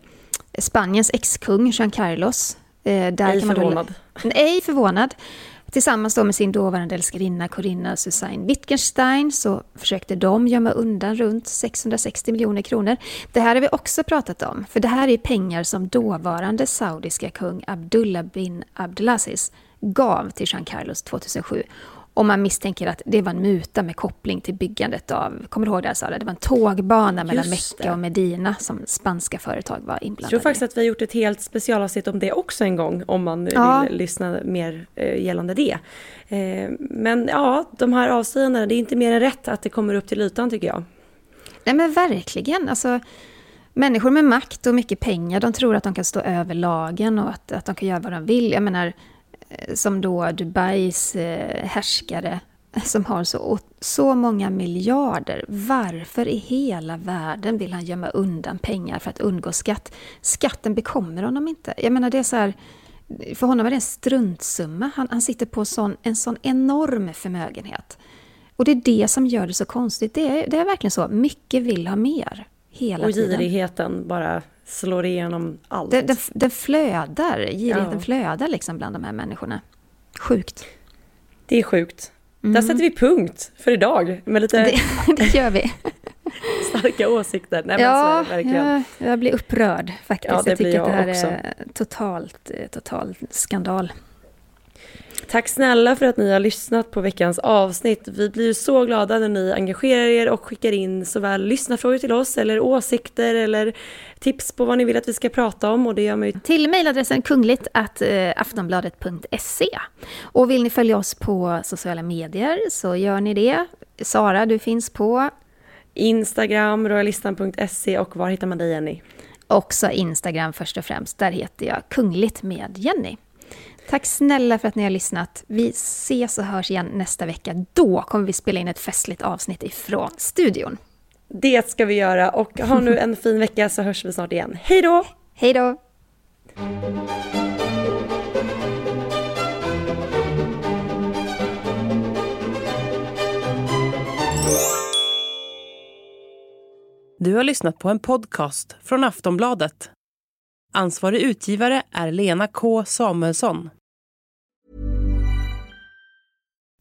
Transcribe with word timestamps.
Spaniens 0.58 1.10
ex-kung 1.14 1.70
Juan 1.70 1.90
Carlos. 1.90 2.56
Eh, 2.84 3.12
där 3.14 3.32
Ej 3.32 3.38
kan 3.40 3.46
man 3.46 3.56
då- 3.56 3.60
förvånad. 3.62 3.94
Nej, 4.24 4.60
förvånad. 4.60 5.14
Tillsammans 5.70 6.14
då 6.14 6.24
med 6.24 6.34
sin 6.34 6.52
dåvarande 6.52 6.94
älskarinna 6.94 7.48
Corinna 7.48 7.96
Susanne 7.96 8.46
Wittgenstein 8.46 9.32
så 9.32 9.62
försökte 9.74 10.16
de 10.16 10.48
gömma 10.48 10.70
undan 10.70 11.16
runt 11.16 11.46
660 11.46 12.32
miljoner 12.32 12.62
kronor. 12.62 12.96
Det 13.32 13.40
här 13.40 13.54
har 13.54 13.62
vi 13.62 13.68
också 13.72 14.02
pratat 14.02 14.42
om, 14.42 14.64
för 14.70 14.80
det 14.80 14.88
här 14.88 15.08
är 15.08 15.16
pengar 15.16 15.62
som 15.62 15.88
dåvarande 15.88 16.66
saudiska 16.66 17.30
kung 17.30 17.64
Abdullah 17.66 18.24
bin 18.24 18.64
Abdulaziz 18.74 19.52
gav 19.80 20.30
till 20.30 20.46
Jean 20.50 20.64
Carlos 20.64 21.02
2007. 21.02 21.62
Och 22.16 22.24
man 22.26 22.42
misstänker 22.42 22.86
att 22.86 23.02
det 23.06 23.22
var 23.22 23.30
en 23.30 23.42
muta 23.42 23.82
med 23.82 23.96
koppling 23.96 24.40
till 24.40 24.54
byggandet 24.54 25.10
av, 25.10 25.46
kommer 25.48 25.66
du 25.66 25.72
ihåg 25.72 25.82
det 25.82 25.88
jag 25.88 25.96
sa 25.96 26.10
det? 26.10 26.18
Det 26.18 26.24
var 26.24 26.30
en 26.30 26.36
tågbana 26.36 27.24
mellan 27.24 27.44
Just 27.48 27.72
Mecka 27.78 27.88
det. 27.88 27.92
och 27.92 27.98
Medina 27.98 28.54
som 28.58 28.80
spanska 28.86 29.38
företag 29.38 29.78
var 29.84 29.94
Jag 29.94 30.02
inblandade 30.02 30.30
tror 30.30 30.40
faktiskt 30.40 30.62
i. 30.62 30.64
att 30.64 30.76
vi 30.76 30.80
har 30.80 30.86
gjort 30.86 31.02
ett 31.02 31.12
helt 31.12 31.40
specialavsnitt 31.40 32.08
om 32.08 32.18
det 32.18 32.32
också 32.32 32.64
en 32.64 32.76
gång, 32.76 33.02
om 33.06 33.22
man 33.24 33.48
Ja. 33.52 33.84
vill 33.88 33.98
lyssna 33.98 34.38
mer 34.44 34.86
eh, 34.94 35.22
gällande 35.24 35.54
det. 35.54 35.78
Eh, 36.28 36.70
men 36.80 37.28
ja, 37.32 37.64
de 37.78 37.92
här 37.92 38.08
avslöjandena, 38.08 38.66
det 38.66 38.74
är 38.74 38.78
inte 38.78 38.96
mer 38.96 39.12
än 39.12 39.20
rätt 39.20 39.48
att 39.48 39.62
det 39.62 39.68
kommer 39.68 39.94
upp 39.94 40.06
till 40.06 40.20
ytan 40.20 40.50
tycker 40.50 40.66
jag. 40.66 40.82
Nej 41.64 41.74
men 41.74 41.92
verkligen. 41.92 42.68
Alltså, 42.68 43.00
människor 43.74 44.10
med 44.10 44.24
makt 44.24 44.66
och 44.66 44.74
mycket 44.74 45.00
pengar, 45.00 45.40
de 45.40 45.52
tror 45.52 45.74
att 45.76 45.84
de 45.84 45.94
kan 45.94 46.04
stå 46.04 46.20
över 46.20 46.54
lagen 46.54 47.18
och 47.18 47.30
att, 47.30 47.52
att 47.52 47.64
de 47.64 47.74
kan 47.74 47.88
göra 47.88 48.00
vad 48.00 48.12
de 48.12 48.26
vill. 48.26 48.52
Jag 48.52 48.62
menar, 48.62 48.92
som 49.74 50.00
då 50.00 50.32
Dubais 50.32 51.16
eh, 51.16 51.66
härskare 51.66 52.40
som 52.84 53.04
har 53.04 53.24
så, 53.24 53.58
så 53.80 54.14
många 54.14 54.50
miljarder. 54.50 55.44
Varför 55.48 56.28
i 56.28 56.36
hela 56.36 56.96
världen 56.96 57.58
vill 57.58 57.72
han 57.72 57.84
gömma 57.84 58.08
undan 58.08 58.58
pengar 58.58 58.98
för 58.98 59.10
att 59.10 59.20
undgå 59.20 59.52
skatt? 59.52 59.94
Skatten 60.20 60.74
bekommer 60.74 61.22
honom 61.22 61.48
inte. 61.48 61.74
Jag 61.76 61.92
menar, 61.92 62.10
det 62.10 62.18
är 62.18 62.22
så 62.22 62.36
här, 62.36 62.54
för 63.34 63.46
honom 63.46 63.66
är 63.66 63.70
det 63.70 63.76
en 63.76 63.80
struntsumma. 63.80 64.90
Han, 64.94 65.08
han 65.10 65.22
sitter 65.22 65.46
på 65.46 65.64
sån, 65.64 65.96
en 66.02 66.16
sån 66.16 66.36
enorm 66.42 67.14
förmögenhet. 67.14 67.98
Och 68.56 68.64
det 68.64 68.70
är 68.70 68.82
det 68.84 69.08
som 69.08 69.26
gör 69.26 69.46
det 69.46 69.54
så 69.54 69.64
konstigt. 69.64 70.14
Det 70.14 70.44
är, 70.44 70.50
det 70.50 70.58
är 70.58 70.64
verkligen 70.64 70.90
så. 70.90 71.08
Mycket 71.08 71.62
vill 71.62 71.86
ha 71.86 71.96
mer. 71.96 72.48
Hela 72.70 73.06
Och 73.06 73.12
tiden. 73.12 73.38
girigheten 73.38 74.08
bara 74.08 74.42
slår 74.66 75.06
igenom 75.06 75.58
allt. 75.68 75.90
Den, 75.90 76.06
den, 76.06 76.16
den 76.34 76.50
flödar. 76.50 77.38
Girigheten 77.38 77.92
Ja. 77.92 78.00
flödar 78.00 78.48
liksom 78.48 78.78
bland 78.78 78.94
de 78.94 79.04
här 79.04 79.12
människorna. 79.12 79.60
Sjukt. 80.20 80.64
Det 81.46 81.58
är 81.58 81.62
sjukt. 81.62 82.12
Där 82.40 82.62
sätter 82.62 82.80
vi 82.80 82.96
punkt 82.96 83.52
för 83.56 83.70
idag 83.70 84.22
med 84.24 84.42
lite 84.42 84.58
Mm. 84.58 84.70
Det, 85.06 85.14
det 85.16 85.34
gör 85.34 85.50
vi. 85.50 85.72
starka 86.78 87.08
åsikter. 87.08 87.62
Nej, 87.66 87.80
Ja, 87.80 88.24
det 88.28 88.34
verkligen. 88.36 88.66
jag, 88.98 89.08
jag 89.10 89.18
blir 89.18 89.34
upprörd 89.34 89.92
faktiskt. 90.06 90.32
Ja, 90.34 90.42
det 90.42 90.50
jag 90.50 90.58
tycker 90.58 90.70
blir 90.70 90.80
att 90.80 90.86
det 90.86 90.92
jag 90.96 91.02
här 91.02 91.10
också. 91.10 91.26
är 91.26 91.54
totalt, 91.72 92.50
eh, 92.54 92.66
total 92.66 93.14
skandal. 93.30 93.92
Tack 95.28 95.48
snälla 95.48 95.96
för 95.96 96.06
att 96.06 96.16
ni 96.16 96.32
har 96.32 96.40
lyssnat 96.40 96.90
på 96.90 97.00
veckans 97.00 97.38
avsnitt. 97.38 98.08
Vi 98.08 98.30
blir 98.30 98.52
så 98.52 98.84
glada 98.84 99.18
när 99.18 99.28
ni 99.28 99.52
engagerar 99.52 100.06
er 100.06 100.28
och 100.28 100.44
skickar 100.44 100.72
in 100.72 101.06
såväl 101.06 101.46
lyssnarfrågor 101.46 101.98
till 101.98 102.12
oss 102.12 102.38
eller 102.38 102.60
åsikter 102.60 103.34
eller 103.34 103.72
tips 104.18 104.52
på 104.52 104.64
vad 104.64 104.78
ni 104.78 104.84
vill 104.84 104.96
att 104.96 105.08
vi 105.08 105.12
ska 105.12 105.28
prata 105.28 105.70
om 105.70 105.86
och 105.86 105.94
det 105.94 106.02
gör 106.02 106.16
man 106.16 106.28
ju 106.28 106.32
Till 106.32 106.70
mejladressen 106.70 107.22
kungligt 107.22 107.68
att 107.74 108.02
eh, 108.02 108.32
aftonbladet.se. 108.36 109.68
Och 110.22 110.50
vill 110.50 110.62
ni 110.62 110.70
följa 110.70 110.96
oss 110.96 111.14
på 111.14 111.60
sociala 111.64 112.02
medier 112.02 112.58
så 112.70 112.96
gör 112.96 113.20
ni 113.20 113.34
det. 113.34 113.66
Sara, 114.02 114.46
du 114.46 114.58
finns 114.58 114.90
på 114.90 115.30
Instagram, 115.94 116.88
royalistan.se 116.88 117.98
och 117.98 118.16
var 118.16 118.30
hittar 118.30 118.46
man 118.46 118.58
dig 118.58 118.70
Jenny? 118.70 119.02
också 119.46 119.90
Instagram 119.90 120.52
först 120.52 120.76
och 120.76 120.84
främst. 120.84 121.18
Där 121.18 121.30
heter 121.30 121.66
jag 121.66 121.82
Kungligt 121.88 122.42
med 122.42 122.78
Jenny. 122.78 123.16
Tack 123.88 124.06
snälla 124.06 124.58
för 124.58 124.68
att 124.68 124.74
ni 124.74 124.82
har 124.82 124.90
lyssnat. 124.90 125.44
Vi 125.46 125.68
ses 125.68 126.38
och 126.38 126.44
hörs 126.44 126.70
igen 126.70 126.86
nästa 126.86 127.26
vecka. 127.26 127.64
Då 127.72 128.02
kommer 128.02 128.26
vi 128.26 128.32
spela 128.32 128.60
in 128.60 128.68
ett 128.68 128.78
festligt 128.78 129.22
avsnitt 129.22 129.62
ifrån 129.62 130.10
studion. 130.16 130.76
Det 131.28 131.70
ska 131.70 131.84
vi 131.84 131.94
göra 131.94 132.30
och 132.30 132.60
ha 132.60 132.80
nu 132.80 132.98
en 132.98 133.16
fin 133.22 133.38
vecka 133.38 133.68
så 133.68 133.82
hörs 133.82 134.04
vi 134.04 134.12
snart 134.12 134.32
igen. 134.32 134.58
Hej 134.62 134.82
då! 134.82 135.04
Hej 135.34 135.52
då! 135.52 135.82
Du 147.18 147.34
har 147.34 147.44
lyssnat 147.44 147.78
på 147.78 147.88
en 147.88 147.98
podcast 147.98 148.76
från 148.82 149.04
Aftonbladet. 149.04 149.90
Ansvarig 150.72 151.20
utgivare 151.20 151.82
är 151.92 152.12
Lena 152.12 152.46
K 152.46 152.84
Samuelsson. 152.84 153.70